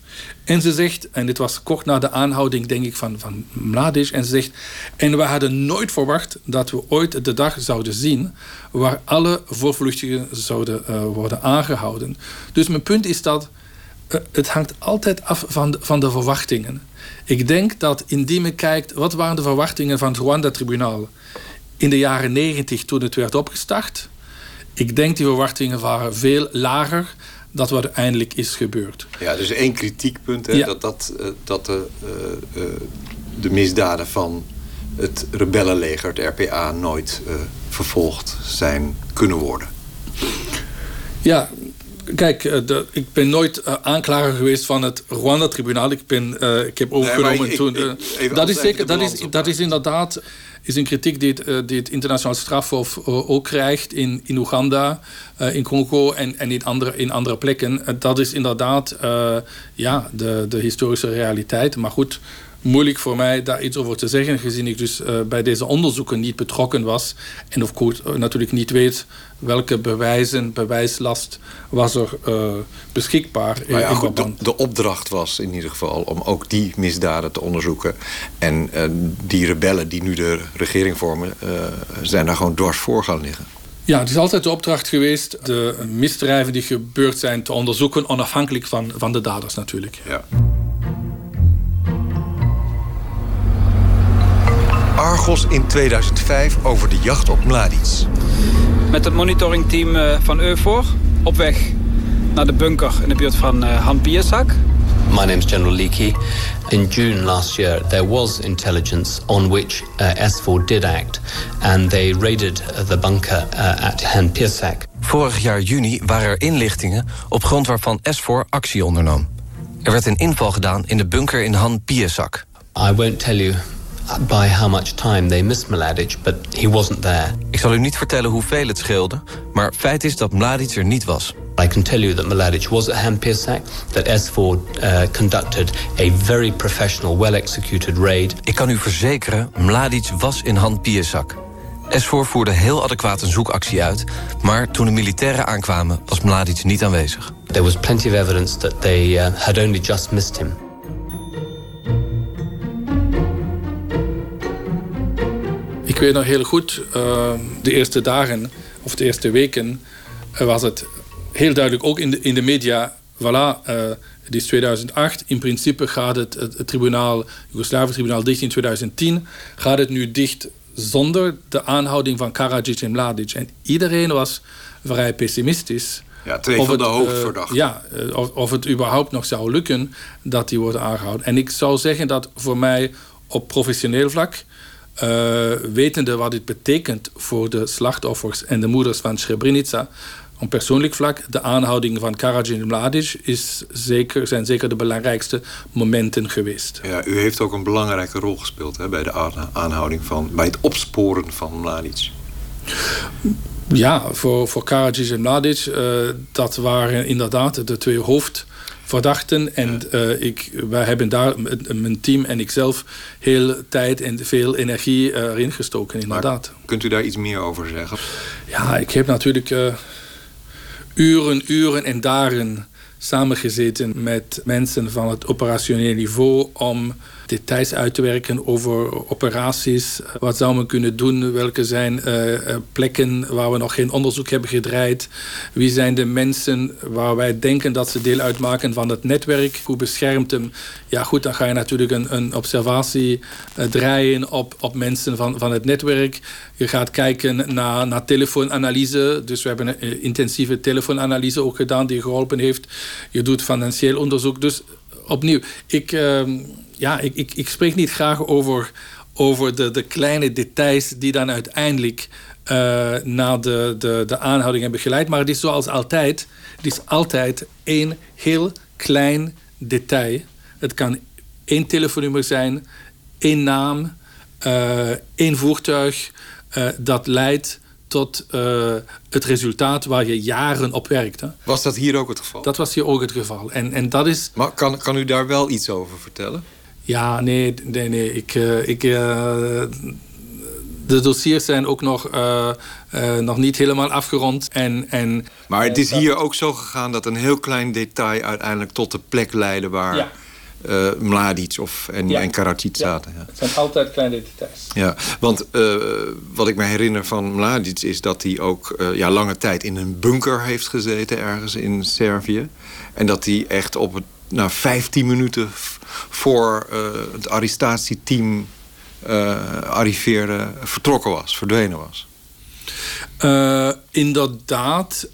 [0.44, 4.08] En ze zegt, en dit was kort na de aanhouding, denk ik, van, van Mladic.
[4.08, 4.50] En ze zegt,
[4.96, 8.34] en we hadden nooit verwacht dat we ooit de dag zouden zien
[8.70, 12.16] waar alle voorvluchtigen zouden uh, worden aangehouden.
[12.52, 13.48] Dus mijn punt is dat
[14.08, 16.82] uh, het hangt altijd af van van de verwachtingen.
[17.24, 21.08] Ik denk dat indien men kijkt, wat waren de verwachtingen van het Rwanda-tribunaal
[21.76, 24.08] in de jaren 90 toen het werd opgestart?
[24.79, 27.14] Ik denk die verwachtingen waren veel lager
[27.51, 29.07] dat wat uiteindelijk is gebeurd.
[29.21, 31.87] Ja, dus één kritiekpunt, hè, dat, dat, uh, dat de,
[32.55, 32.69] uh, uh,
[33.41, 34.45] de misdaden van
[34.97, 37.21] het rebellenleger, het RPA, nooit
[37.69, 39.69] vervolgd zijn kunnen worden.
[41.21, 41.51] Ja,
[42.14, 45.91] kijk, de, ik ben nooit aanklager geweest van het Rwanda-tribunaal.
[45.91, 47.77] Ik, ben, ik heb overgenomen nee, ik, toen.
[47.77, 50.21] Ik, ik, dat, is zeker, dat, is, dat is inderdaad
[50.62, 54.37] is een kritiek die het, uh, die het internationaal strafhof uh, ook krijgt in, in
[54.37, 55.01] Oeganda,
[55.40, 57.99] uh, in Congo en, en in, andere, in andere plekken.
[57.99, 58.97] dat is inderdaad
[59.75, 61.77] ja, de, de historische realiteit.
[61.77, 62.21] Maar goed,
[62.62, 66.21] moeilijk voor mij daar iets over te zeggen, gezien ik dus uh, bij deze onderzoeken
[66.21, 67.14] niet betrokken was.
[67.49, 69.07] En of course uh, natuurlijk niet weet
[69.38, 72.53] welke bewijzen, bewijslast was er uh,
[72.92, 73.62] beschikbaar.
[73.68, 77.40] Maar ja, goed, de, de, opdracht was in ieder geval om ook die misdaden te
[77.40, 77.94] onderzoeken.
[78.38, 78.71] En
[79.27, 81.33] die rebellen die nu de regering vormen,
[82.03, 83.44] zijn daar gewoon dwars voor gaan liggen.
[83.85, 88.66] Ja, het is altijd de opdracht geweest de misdrijven die gebeurd zijn te onderzoeken, onafhankelijk
[88.66, 90.01] van, van de daders natuurlijk.
[90.09, 90.25] Ja.
[94.98, 98.06] Argos in 2005 over de jacht op Mladic.
[98.90, 100.84] Met het monitoringteam eh, van EUFOR
[101.22, 101.61] op weg
[102.34, 104.54] naar de bunker in de buurt van uh, Han Piersak.
[105.11, 106.14] My name is General Leakey.
[106.68, 111.20] In June last year, there was intelligence on which uh, S4 did act,
[111.61, 114.84] and they raided the bunker uh, at Han Piersak.
[115.00, 119.28] Vorig jaar juni waren er inlichtingen op grond waarvan S4 actie ondernam.
[119.82, 122.46] Er werd een inval gedaan in de bunker in Han Piersak.
[122.76, 123.54] I won't tell you
[124.16, 127.35] by how much time they missed Mladic, but he wasn't there.
[127.51, 131.05] Ik zal u niet vertellen hoeveel het scheelde, maar feit is dat Mladic er niet
[131.05, 131.35] was.
[131.62, 136.53] I can tell you that Mladic was at Hampirsak, that S4 uh, conducted a very
[136.53, 138.35] professional, well-executed raid.
[138.44, 141.35] Ik kan u verzekeren, Mladic was in Han Piersak.
[141.90, 144.05] S4 voerde heel adequaat een zoekactie uit,
[144.42, 147.33] maar toen de militairen aankwamen was Mladic niet aanwezig.
[147.47, 150.67] There was plenty of evidence that they uh, had only just missed him.
[155.98, 157.32] Ik weet nog heel goed, uh,
[157.62, 158.50] de eerste dagen
[158.82, 159.80] of de eerste weken
[160.34, 160.84] uh, was het
[161.32, 162.96] heel duidelijk ook in de, in de media.
[163.16, 163.54] Voilà, uh,
[164.22, 165.24] het is 2008.
[165.26, 169.26] In principe gaat het, het, het tribunaal, Joegoslavisch tribunaal dicht in 2010.
[169.56, 173.30] Gaat het nu dicht zonder de aanhouding van Karadzic en Mladic.
[173.30, 174.40] En iedereen was
[174.84, 176.02] vrij pessimistisch.
[176.24, 177.56] Ja, twee van de hoofdverdachten.
[177.56, 177.82] ja,
[178.12, 181.26] of, of het überhaupt nog zou lukken dat die worden aangehouden.
[181.26, 182.92] En ik zou zeggen dat voor mij
[183.26, 184.44] op professioneel vlak
[185.02, 189.88] uh, wetende wat dit betekent voor de slachtoffers en de moeders van Srebrenica,
[190.40, 195.40] op persoonlijk vlak, de aanhouding van Karadzic en Mladic is zeker, zijn zeker de belangrijkste
[195.72, 196.80] momenten geweest.
[196.82, 199.12] Ja, u heeft ook een belangrijke rol gespeeld hè, bij de
[199.52, 202.11] aanhouding van, bij het opsporen van Mladic.
[203.72, 208.46] Ja, voor, voor Karadzic en Mladic, uh, dat waren inderdaad de twee hoofd
[208.88, 209.57] verdachten.
[209.57, 211.35] En uh, ik, wij hebben daar,
[211.74, 212.85] mijn team en ikzelf,
[213.18, 216.51] heel tijd en veel energie uh, erin gestoken, inderdaad.
[216.55, 217.98] Maar kunt u daar iets meer over zeggen?
[218.46, 219.74] Ja, ik heb natuurlijk uh,
[220.94, 222.66] uren, uren en dagen
[222.98, 226.94] samengezeten met mensen van het operationeel niveau om
[227.29, 230.01] details uit te werken over operaties.
[230.19, 231.33] Wat zou men kunnen doen?
[231.33, 235.09] Welke zijn uh, plekken waar we nog geen onderzoek hebben gedraaid?
[235.53, 239.61] Wie zijn de mensen waar wij denken dat ze deel uitmaken van het netwerk?
[239.64, 240.53] Hoe beschermt hem?
[240.87, 243.21] Ja goed, dan ga je natuurlijk een, een observatie
[243.59, 246.21] uh, draaien op, op mensen van, van het netwerk.
[246.57, 249.23] Je gaat kijken naar, naar telefoonanalyse.
[249.25, 252.67] Dus we hebben een intensieve telefoonanalyse ook gedaan die geholpen heeft.
[253.11, 254.41] Je doet financieel onderzoek.
[254.41, 254.62] Dus
[255.07, 255.93] opnieuw, ik...
[255.93, 256.23] Uh,
[256.79, 258.73] ja, ik, ik, ik spreek niet graag over,
[259.14, 262.09] over de, de kleine details die dan uiteindelijk
[262.53, 265.09] uh, naar de, de, de aanhouding hebben geleid.
[265.09, 270.21] Maar het is zoals altijd, het is altijd één heel klein detail.
[270.59, 270.99] Het kan
[271.45, 272.67] één telefoonnummer zijn,
[273.19, 273.97] één naam,
[274.47, 276.11] uh, één voertuig
[276.57, 278.75] uh, dat leidt tot uh,
[279.11, 281.21] het resultaat waar je jaren op werkt.
[281.21, 281.29] Hè.
[281.45, 282.43] Was dat hier ook het geval?
[282.43, 283.51] Dat was hier ook het geval.
[283.51, 284.31] En, en dat is...
[284.35, 286.45] Maar kan, kan u daar wel iets over vertellen?
[286.88, 288.12] Ja, nee, nee, nee.
[288.12, 289.62] Ik, uh, ik, uh,
[290.87, 292.51] de dossiers zijn ook nog, uh,
[292.94, 294.48] uh, nog niet helemaal afgerond.
[294.48, 298.70] En, en, maar het is hier ook zo gegaan dat een heel klein detail uiteindelijk
[298.70, 300.11] tot de plek leidde waar ja.
[300.68, 302.20] uh, Mladic of, en, ja.
[302.20, 303.12] en Karadzic zaten.
[303.16, 303.24] Ja.
[303.27, 304.66] Het zijn altijd kleine details.
[304.74, 305.44] Ja, want
[306.35, 309.98] wat ik me herinner van Mladic is dat hij ook ja, lange tijd in een
[310.01, 312.48] bunker heeft gezeten ergens in Servië.
[312.94, 315.49] En dat hij echt op het, nou, 15 minuten
[316.09, 316.67] voor
[317.12, 318.47] het arrestatieteam
[319.07, 322.07] uh, arriveerde, vertrokken was, verdwenen was.
[323.25, 325.09] Uh, inderdaad.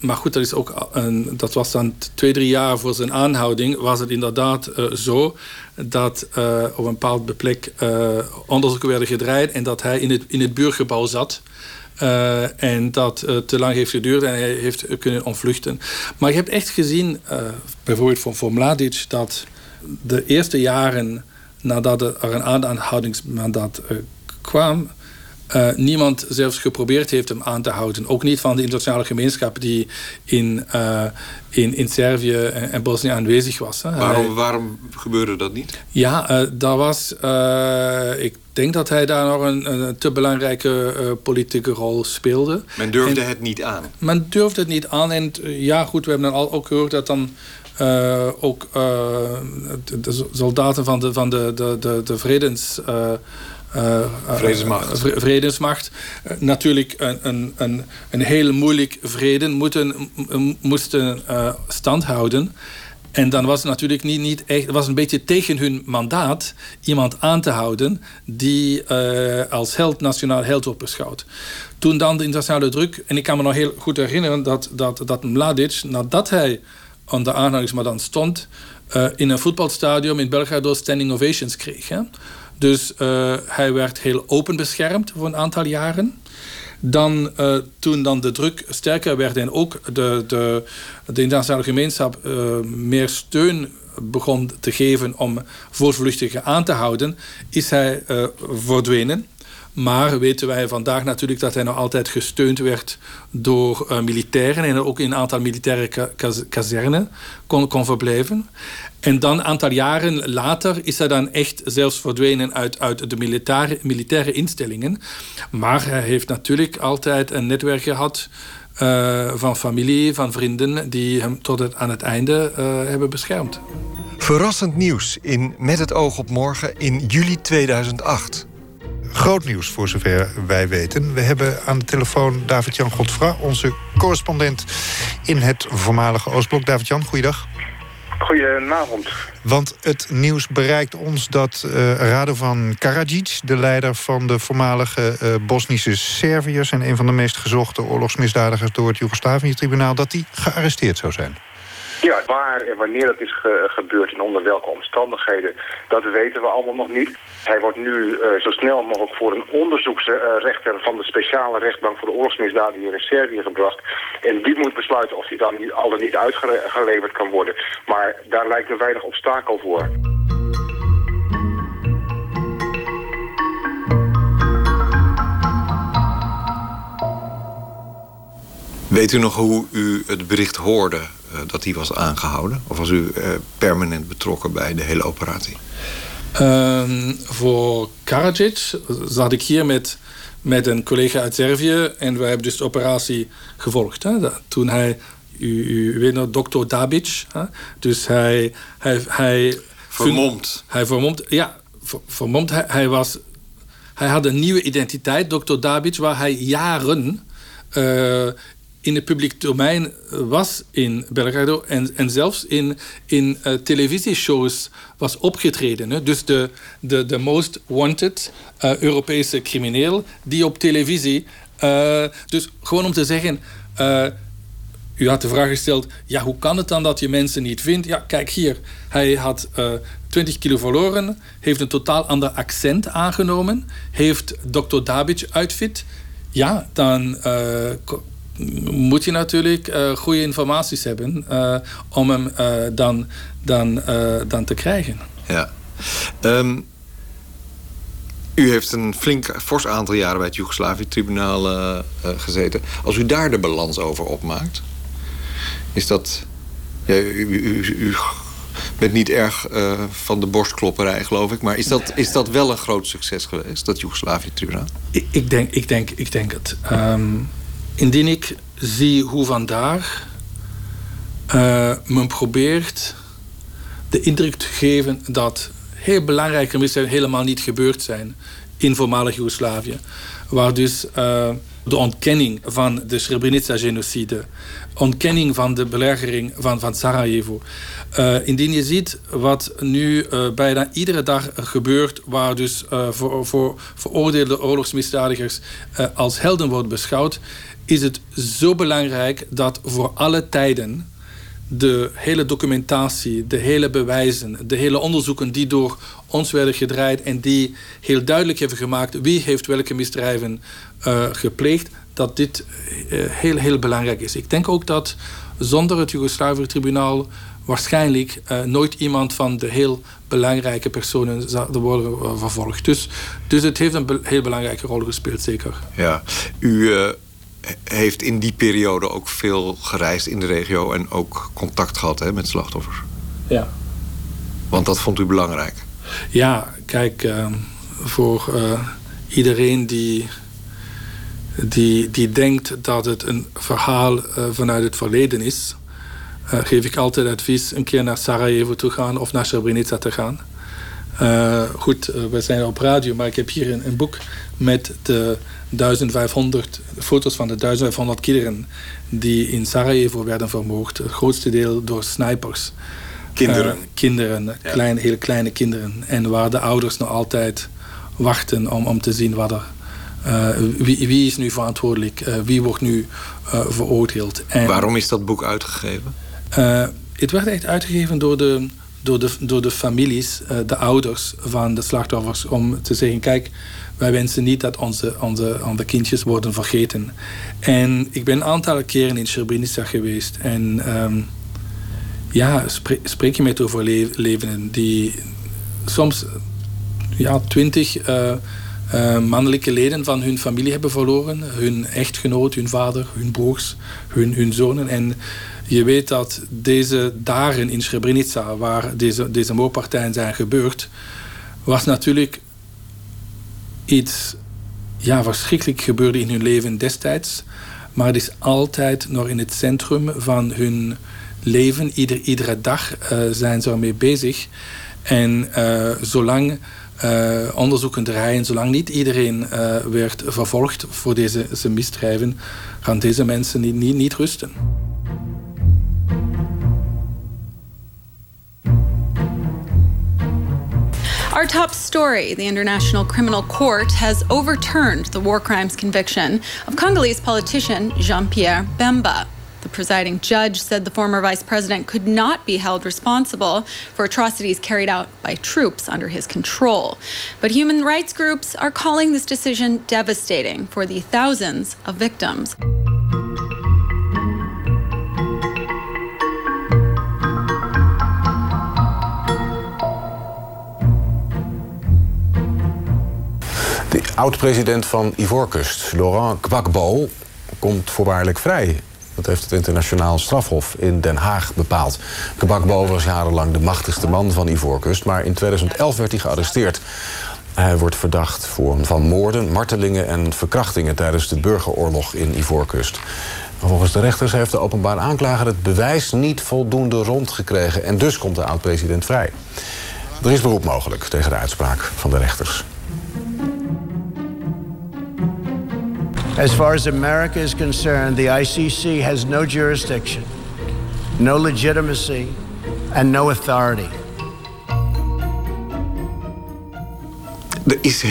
[0.00, 3.80] Maar goed, dat, is ook een, dat was dan twee, drie jaar voor zijn aanhouding.
[3.80, 5.36] Was het inderdaad zo
[5.74, 6.26] dat
[6.76, 7.72] op een bepaald plek
[8.46, 9.52] onderzoeken werden gedraaid.
[9.52, 11.42] En dat hij in het, in het buurgebouw zat.
[12.56, 15.80] En dat te lang heeft geduurd en hij heeft kunnen ontvluchten.
[16.18, 17.20] Maar je hebt echt gezien,
[17.84, 19.44] bijvoorbeeld voor, voor Mladic, dat
[20.02, 21.24] de eerste jaren
[21.64, 23.98] nadat er een aanhoudingsmandaat uh,
[24.40, 24.90] kwam,
[25.56, 28.08] uh, niemand zelfs geprobeerd heeft hem aan te houden.
[28.08, 29.86] Ook niet van de internationale gemeenschap die
[30.24, 31.04] in, uh,
[31.48, 33.82] in, in Servië en, en Bosnië aanwezig was.
[33.82, 33.96] Hè.
[33.96, 35.78] Waarom, waarom gebeurde dat niet?
[35.88, 37.14] Ja, uh, dat was...
[38.18, 42.62] ik denk dat hij daar nog een, een te belangrijke politieke rol speelde.
[42.76, 43.84] Men durfde en, het niet aan?
[43.98, 45.12] Men durfde het niet aan.
[45.12, 47.30] En ja, goed, we hebben dan al ook gehoord dat dan
[47.80, 48.82] uh, ook uh,
[49.84, 52.80] de soldaten van de, van de, de, de, de vredens...
[52.88, 53.10] Uh,
[54.28, 54.98] vredesmacht.
[54.98, 55.90] vredesmacht.
[56.38, 60.10] natuurlijk een, een, een, een heel moeilijk vrede moeten,
[60.60, 61.20] moesten
[61.68, 62.52] stand houden.
[63.14, 67.20] En dan was het natuurlijk niet, niet echt, was een beetje tegen hun mandaat iemand
[67.20, 71.24] aan te houden die uh, als held, nationaal held wordt beschouwd.
[71.78, 75.02] Toen dan de internationale druk, en ik kan me nog heel goed herinneren dat, dat,
[75.04, 76.60] dat Mladic, nadat hij
[77.04, 78.48] aan de dan stond,
[78.96, 81.88] uh, in een voetbalstadion in Belgrado standing ovations kreeg.
[81.88, 82.00] Hè?
[82.58, 86.22] Dus uh, hij werd heel open beschermd voor een aantal jaren.
[86.80, 90.62] Dan, uh, toen dan de druk sterker werd en ook de, de,
[91.06, 92.18] de internationale gemeenschap
[92.64, 95.38] meer steun begon te geven om
[95.70, 97.16] voortvluchtigen aan te houden,
[97.50, 98.02] is hij
[98.64, 99.26] verdwenen.
[99.74, 102.98] Maar weten wij vandaag natuurlijk dat hij nog altijd gesteund werd
[103.30, 106.10] door uh, militairen en ook in een aantal militaire ka
[106.48, 107.10] kazernen
[107.46, 108.48] kon, kon verblijven.
[109.00, 113.16] En dan een aantal jaren later is hij dan echt zelfs verdwenen uit, uit de
[113.16, 115.00] militaire, militaire instellingen.
[115.50, 118.28] Maar hij heeft natuurlijk altijd een netwerk gehad
[118.82, 123.60] uh, van familie, van vrienden die hem tot het, aan het einde uh, hebben beschermd.
[124.18, 128.46] Verrassend nieuws in Met het oog op morgen in juli 2008
[129.14, 131.14] groot nieuws voor zover wij weten.
[131.14, 134.64] We hebben aan de telefoon David-Jan Godfra, onze correspondent
[135.24, 136.64] in het voormalige Oostblok.
[136.64, 137.46] David-Jan, goeiedag.
[138.18, 139.08] Goedenavond.
[139.42, 143.40] Want het nieuws bereikt ons dat uh, Radovan Karadzic...
[143.44, 146.70] de leider van de voormalige uh, Bosnische Serviërs...
[146.70, 149.94] en een van de meest gezochte oorlogsmisdadigers door het Joegoslavië-tribunaal...
[149.94, 151.36] dat hij gearresteerd zou zijn.
[152.02, 153.34] Ja, waar en wanneer dat is
[153.66, 155.54] gebeurd en onder welke omstandigheden,
[155.88, 157.18] dat weten we allemaal nog niet.
[157.44, 162.08] Hij wordt nu uh, zo snel mogelijk voor een onderzoeksrechter van de speciale rechtbank voor
[162.08, 163.78] de oorlogsmisdaden hier in Servië gebracht.
[164.20, 167.54] En die moet besluiten of hij dan niet, al dan niet uitgeleverd kan worden.
[167.86, 169.88] Maar daar lijkt er weinig obstakel voor.
[178.88, 182.62] Weet u nog hoe u het bericht hoorde uh, dat hij was aangehouden?
[182.68, 183.28] Of was u uh,
[183.58, 185.56] permanent betrokken bij de hele operatie?
[186.40, 186.82] Uh,
[187.24, 188.70] voor Karadzic
[189.08, 189.98] zat ik hier met,
[190.40, 194.02] met een collega uit Servië en we hebben dus de operatie gevolgd.
[194.02, 194.18] Hè?
[194.48, 194.98] Toen hij,
[195.38, 197.42] u, u weet nog, dokter Dabic, hè?
[197.78, 198.54] dus hij...
[198.78, 200.64] hij, hij vermomd.
[200.66, 202.50] Hij vermomd, ja, ver, vermomd.
[202.50, 203.18] Hij, hij, was,
[203.94, 207.22] hij had een nieuwe identiteit, dokter Dabic, waar hij jaren
[207.76, 208.28] uh,
[208.84, 215.18] in het publiek domein was in Belgrado en, en zelfs in, in uh, televisieshows was
[215.18, 215.90] opgetreden.
[215.90, 216.02] Hè?
[216.02, 218.32] Dus de, de, de most wanted
[218.64, 221.26] uh, Europese crimineel die op televisie.
[221.64, 223.40] Uh, dus gewoon om te zeggen.
[224.96, 227.86] u had de vraag gesteld: ja, hoe kan het dan dat je mensen niet vindt?
[227.86, 228.56] Ja, kijk hier.
[228.88, 229.48] Hij had
[230.08, 234.82] 20 kilo verloren, heeft een totaal ander accent aangenomen, heeft Dr.
[234.84, 235.84] Dabic outfit.
[236.30, 237.16] Ja, dan
[238.70, 241.56] moet je natuurlijk uh, goede informaties hebben uh,
[241.88, 243.06] om hem uh, dan,
[243.42, 243.82] dan,
[244.28, 244.98] dan te krijgen.
[245.28, 245.50] Ja.
[246.20, 246.66] Um,
[248.34, 251.82] u heeft een flink, fors aantal jaren bij het Joegoslavië-tribunaal
[252.16, 252.60] gezeten.
[252.84, 254.62] Als u daar de balans over opmaakt,
[255.72, 256.26] is dat.
[256.84, 257.94] Ja, u, u, u
[258.78, 259.46] bent niet erg
[259.90, 261.42] van de borstklopperij, geloof ik.
[261.42, 264.66] Maar is dat, is dat wel een groot succes geweest, dat Joegoslavië-tribunaal?
[264.90, 266.56] Ik, ik, denk, ik, denk, ik denk het.
[266.72, 267.28] Um,
[267.74, 270.06] indien ik zie hoe vandaag
[271.34, 272.94] uh, men probeert
[273.88, 278.16] de indruk te geven dat heel belangrijke misdaden helemaal niet gebeurd zijn
[278.56, 279.78] in voormalig Joegoslavië.
[280.28, 281.30] Waar dus uh,
[281.64, 284.24] de ontkenning van de Srebrenica-genocide,
[284.74, 287.42] ontkenning van de belegering van, van Sarajevo.
[287.98, 294.40] Uh, indien je ziet wat nu bijna iedere dag gebeurt, waar dus voor, voor veroordeelde
[294.40, 295.40] oorlogsmisdadigers
[295.94, 297.20] als helden worden beschouwd,
[297.64, 300.92] is het zo belangrijk dat voor alle tijden
[301.48, 307.20] de hele documentatie, de hele bewijzen, de hele onderzoeken die door ons werden gedraaid en
[307.20, 310.42] die heel duidelijk hebben gemaakt wie heeft welke misdrijven
[310.86, 312.44] uh, gepleegd, dat dit
[312.90, 314.16] uh, heel, heel belangrijk is.
[314.16, 314.96] Ik denk ook dat
[315.38, 317.08] zonder het Joegoslavië-tribunaal
[317.44, 322.64] waarschijnlijk uh, nooit iemand van de heel belangrijke personen zou worden vervolgd.
[322.64, 322.88] Dus,
[323.26, 325.54] dus het heeft een heel belangrijke rol gespeeld, zeker.
[325.76, 326.02] Ja,
[326.38, 326.72] u
[327.64, 332.12] heeft in die periode ook veel gereisd in de regio en ook contact gehad hè,
[332.12, 332.76] met slachtoffers.
[333.28, 333.48] Ja.
[334.48, 335.54] Want dat vond u belangrijk?
[336.10, 337.26] Ja, kijk, uh,
[337.82, 338.68] voor uh,
[339.08, 340.08] iedereen die,
[341.42, 345.56] die, die denkt dat het een verhaal uh, vanuit het verleden is,
[346.24, 350.20] geef ik altijd advies een keer naar Sarajevo te gaan of naar Srebrenica te gaan.
[351.56, 353.98] Goed, we zijn op radio, maar ik heb hier een, een boek
[354.36, 358.46] met de 1500 foto's van de 1500 kinderen
[358.88, 360.78] die in Sarajevo werden vermoord.
[360.78, 362.52] Het grootste deel door snipers.
[363.12, 363.56] Kinderen?
[363.56, 364.50] Uh, kinderen, ja.
[364.50, 365.84] klein, kleine kinderen.
[365.86, 367.48] En waar de ouders nog altijd
[367.96, 369.42] wachten om, om te zien wat er...
[370.58, 372.04] Wie, wie, is nu verantwoordelijk?
[372.24, 372.86] Wie wordt nu
[373.48, 374.22] veroordeeld?
[374.26, 375.94] En, Waarom is dat boek uitgegeven?
[376.92, 378.46] het werd echt uitgegeven door de,
[378.84, 382.24] door de, door de families, de ouders van de slachtoffers...
[382.24, 383.30] om te zeggen, kijk
[383.76, 386.92] wij wensen niet dat onze, onze, onze kindjes worden vergeten.
[387.40, 390.16] En ik ben een aantal keren in Srebrenica geweest.
[390.16, 391.06] En um,
[392.10, 392.44] ja,
[392.84, 394.94] spreek, je met overlevenden die
[395.64, 396.04] soms
[396.96, 398.12] ja, twintig uh,
[398.74, 401.20] uh, mannelijke leden van hun familie hebben verloren.
[401.22, 403.56] Hun echtgenoot, hun vader, hun broers,
[403.88, 404.68] hun, hun zonen.
[404.68, 404.94] En
[405.46, 410.68] je weet dat deze dagen in Srebrenica, waar deze, deze moordpartijen zijn gebeurd,
[411.44, 412.20] was natuurlijk
[413.64, 414.14] iets
[414.76, 417.22] ja, verschrikkelijk gebeurde in hun leven destijds.
[417.72, 420.76] Maar het is altijd nog in het centrum van hun
[421.22, 421.70] leven.
[421.74, 424.26] Ieder, iedere dag uh, zijn ze ermee bezig.
[424.82, 426.38] En uh, zolang
[426.84, 429.26] uh, onderzoeken draaien, zolang niet iedereen
[429.70, 432.18] werd vervolgd voor deze, deze misdrijven,
[432.60, 434.30] gaan deze mensen niet, niet, niet rusten.
[441.14, 446.98] Our top story the International Criminal Court has overturned the war crimes conviction of Congolese
[446.98, 449.06] politician Jean Pierre Bemba.
[449.42, 453.42] The presiding judge said the former vice president could not be held responsible
[453.74, 456.78] for atrocities carried out by troops under his control.
[457.20, 462.34] But human rights groups are calling this decision devastating for the thousands of victims.
[473.94, 476.88] Oud-president van Ivoorkust, Laurent Gbagbo,
[477.38, 478.60] komt voorwaardelijk vrij.
[478.94, 481.78] Dat heeft het internationaal strafhof in Den Haag bepaald.
[482.18, 484.84] Gbagbo was jarenlang de machtigste man van Ivoorkust...
[484.84, 486.60] maar in 2011 werd hij gearresteerd.
[487.34, 488.28] Hij wordt verdacht
[488.62, 490.74] van moorden, martelingen en verkrachtingen...
[490.74, 492.78] tijdens de burgeroorlog in Ivoorkust.
[493.38, 497.64] Volgens de rechters heeft de openbaar aanklager het bewijs niet voldoende rondgekregen...
[497.64, 499.10] en dus komt de oud-president vrij.
[500.04, 502.44] Er is beroep mogelijk tegen de uitspraak van de rechters.
[506.16, 510.04] As far as America is concerned, the ICC has no jurisdiction,
[510.98, 512.06] no legitimacy,
[512.72, 513.68] and no authority.
[517.46, 517.84] Er is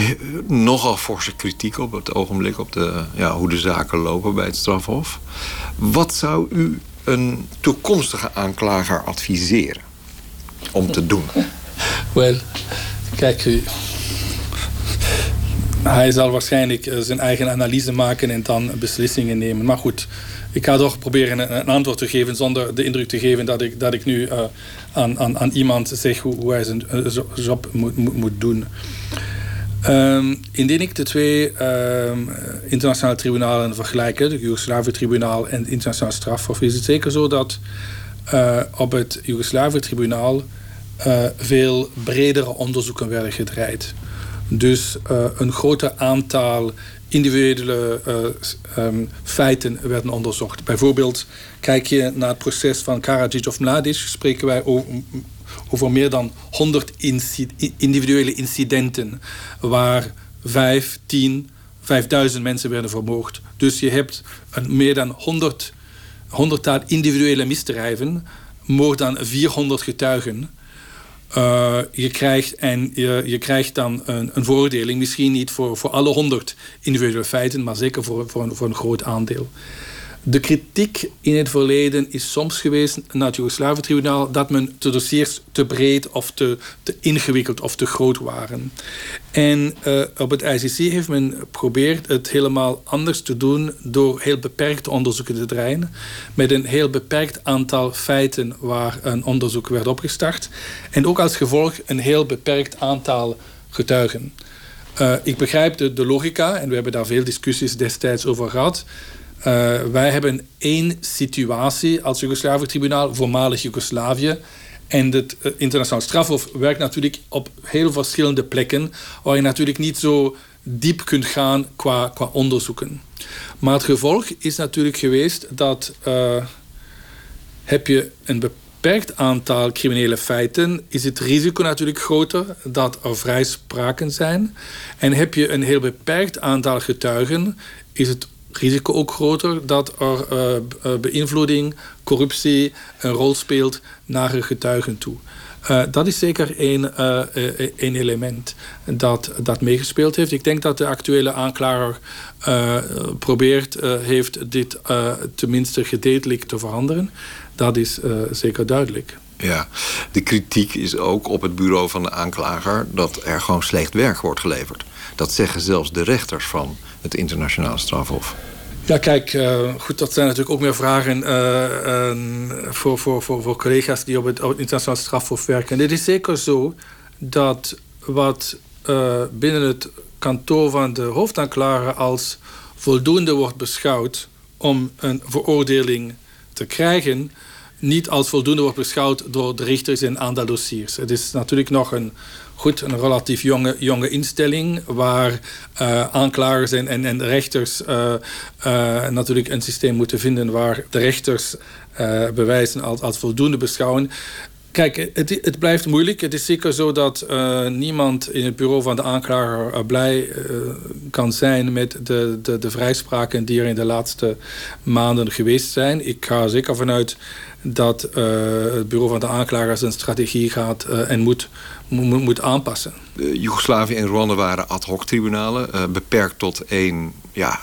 [0.48, 4.56] nogal forse kritiek op het ogenblik op de, ja, hoe de zaken lopen bij het
[4.56, 5.20] strafhof.
[5.76, 9.82] Wat zou u een toekomstige aanklager adviseren
[10.72, 11.24] om te doen?
[12.14, 12.36] Wel,
[13.16, 13.62] kijk,
[15.84, 19.65] hij zal waarschijnlijk eh, zijn eigen analyse maken en dan beslissingen nemen.
[19.65, 20.08] Maar goed,
[20.52, 23.80] ik ga toch proberen een, antwoord te geven zonder de indruk te geven dat ik,
[23.80, 24.41] dat ik nu uh,
[24.93, 28.65] aan, aan, aan iemand zeg hoe, hoe hij zijn uh, job moet, moet, doen.
[29.88, 32.30] Um, indien ik de twee um,
[32.65, 37.60] internationale tribunalen vergelijk, het Joegoslavië-tribunaal en het internationaal strafhof, is het zeker zo dat
[38.77, 40.44] op het Joegoslavië-tribunaal
[41.38, 43.94] veel bredere onderzoeken werden gedraaid.
[44.58, 46.71] Dus uh, een groter aantal
[47.08, 50.63] individuele uh, um, feiten werden onderzocht.
[50.63, 51.25] Bijvoorbeeld,
[51.60, 54.91] kijk je naar het proces van Karadzic of Mladic, spreken wij over,
[55.69, 56.91] over meer dan 100
[57.77, 59.21] individuele incidenten
[59.60, 60.13] waar
[60.45, 61.49] 5, 10,
[61.81, 63.41] 5000 mensen werden vermoord.
[63.58, 65.73] Dus je hebt een, meer dan 100,
[66.27, 68.27] 100 individuele misdrijven,
[68.65, 70.49] meer dan 400 getuigen.
[71.38, 76.10] Uh, je, krijgt en je, krijgt dan een, een veroordeling, misschien niet voor, voor alle
[76.10, 79.50] 100 individuele feiten, maar zeker voor, voor, voor een groot aandeel.
[80.26, 85.42] De kritiek in het verleden is soms geweest naar het Joegoslavië-tribunaal dat men de dossiers
[85.52, 86.58] te breed of te,
[87.00, 88.71] ingewikkeld of te groot waren.
[89.32, 94.38] En uh, op het ICC heeft men geprobeerd het helemaal anders te doen door heel
[94.38, 95.94] beperkte onderzoeken te draaien.
[96.34, 100.50] Met een heel beperkt aantal feiten waar een onderzoek werd opgestart.
[100.92, 103.38] En ook als gevolg een heel beperkt aantal
[103.69, 104.34] getuigen.
[105.02, 108.86] Uh, ik begrijp de, de logica en we hebben daar veel discussies destijds over gehad.
[109.48, 114.37] Uh, wij hebben één situatie als Joegoslavië-tribunaal, voormalig Joegoslavië.
[114.87, 118.91] En het uh, internationaal strafhof werkt natuurlijk op heel verschillende plekken,
[119.23, 123.02] waar je natuurlijk niet zo diep kunt gaan qua, qua onderzoeken.
[123.60, 126.46] Maar het gevolg is natuurlijk geweest dat uh,
[127.63, 134.12] heb je een beperkt aantal criminele feiten, is het risico natuurlijk groter dat er vrijspraken
[134.12, 134.56] zijn.
[134.98, 137.58] En heb je een heel beperkt aantal getuigen,
[137.94, 138.27] is het
[138.58, 140.25] risico ook groter dat er
[140.83, 145.15] uh, beïnvloeding, corruptie een rol speelt naar getuigen toe.
[145.71, 146.97] Uh, dat is zeker één,
[147.77, 150.31] één element dat, dat meegespeeld heeft.
[150.31, 151.99] Ik denk dat de actuele aanklager
[153.19, 154.79] probeert heeft dit
[155.35, 157.10] tenminste gedeeltelijk te veranderen.
[157.56, 157.99] Dat is
[158.31, 159.17] zeker duidelijk.
[159.37, 159.67] Ja,
[160.12, 164.21] de kritiek is ook op het bureau van de aanklager dat er gewoon slecht werk
[164.21, 164.83] wordt geleverd.
[165.15, 168.35] Dat zeggen zelfs de rechters van het internationaal strafhof.
[168.85, 173.41] Ja, kijk, uh, goed, dat zijn natuurlijk ook meer vragen uh, uh, voor, voor, voor,
[173.41, 175.79] voor collega's die op het, internationaal strafhof werken.
[175.79, 176.75] Het is zeker zo
[177.17, 178.58] dat wat
[179.31, 179.89] binnen het
[180.19, 182.37] kantoor van de hoofdaanklager als
[182.75, 184.27] voldoende wordt beschouwd
[184.58, 186.13] om een veroordeling
[186.54, 187.31] te krijgen,
[187.79, 190.95] niet als voldoende wordt beschouwd door de richters in aantal dossiers.
[190.95, 192.13] Het is natuurlijk nog een
[192.64, 195.32] goed, een relatief jonge, jonge instelling waar
[195.82, 198.14] uh, aanklagers en, en, rechters uh,
[198.68, 201.56] uh, natuurlijk een systeem moeten vinden waar de rechters
[202.36, 204.12] bewijzen als, als voldoende beschouwen.
[204.72, 206.22] Kijk, het, het, blijft moeilijk.
[206.22, 207.26] Het is zeker zo dat
[207.70, 210.30] niemand in het bureau van de aanklager blij
[211.10, 214.38] kan zijn met de, de, de vrijspraken die er in de laatste
[214.84, 216.08] maanden geweest zijn.
[216.08, 217.18] Ik ga zeker vanuit
[217.64, 218.24] dat uh,
[218.74, 221.50] het bureau van de aanklager zijn strategie gaat en moet
[221.88, 222.94] moet, moet aanpassen.
[223.34, 227.60] Joegoslavië en Rwanda waren ad hoc tribunalen, uh, beperkt tot één ja,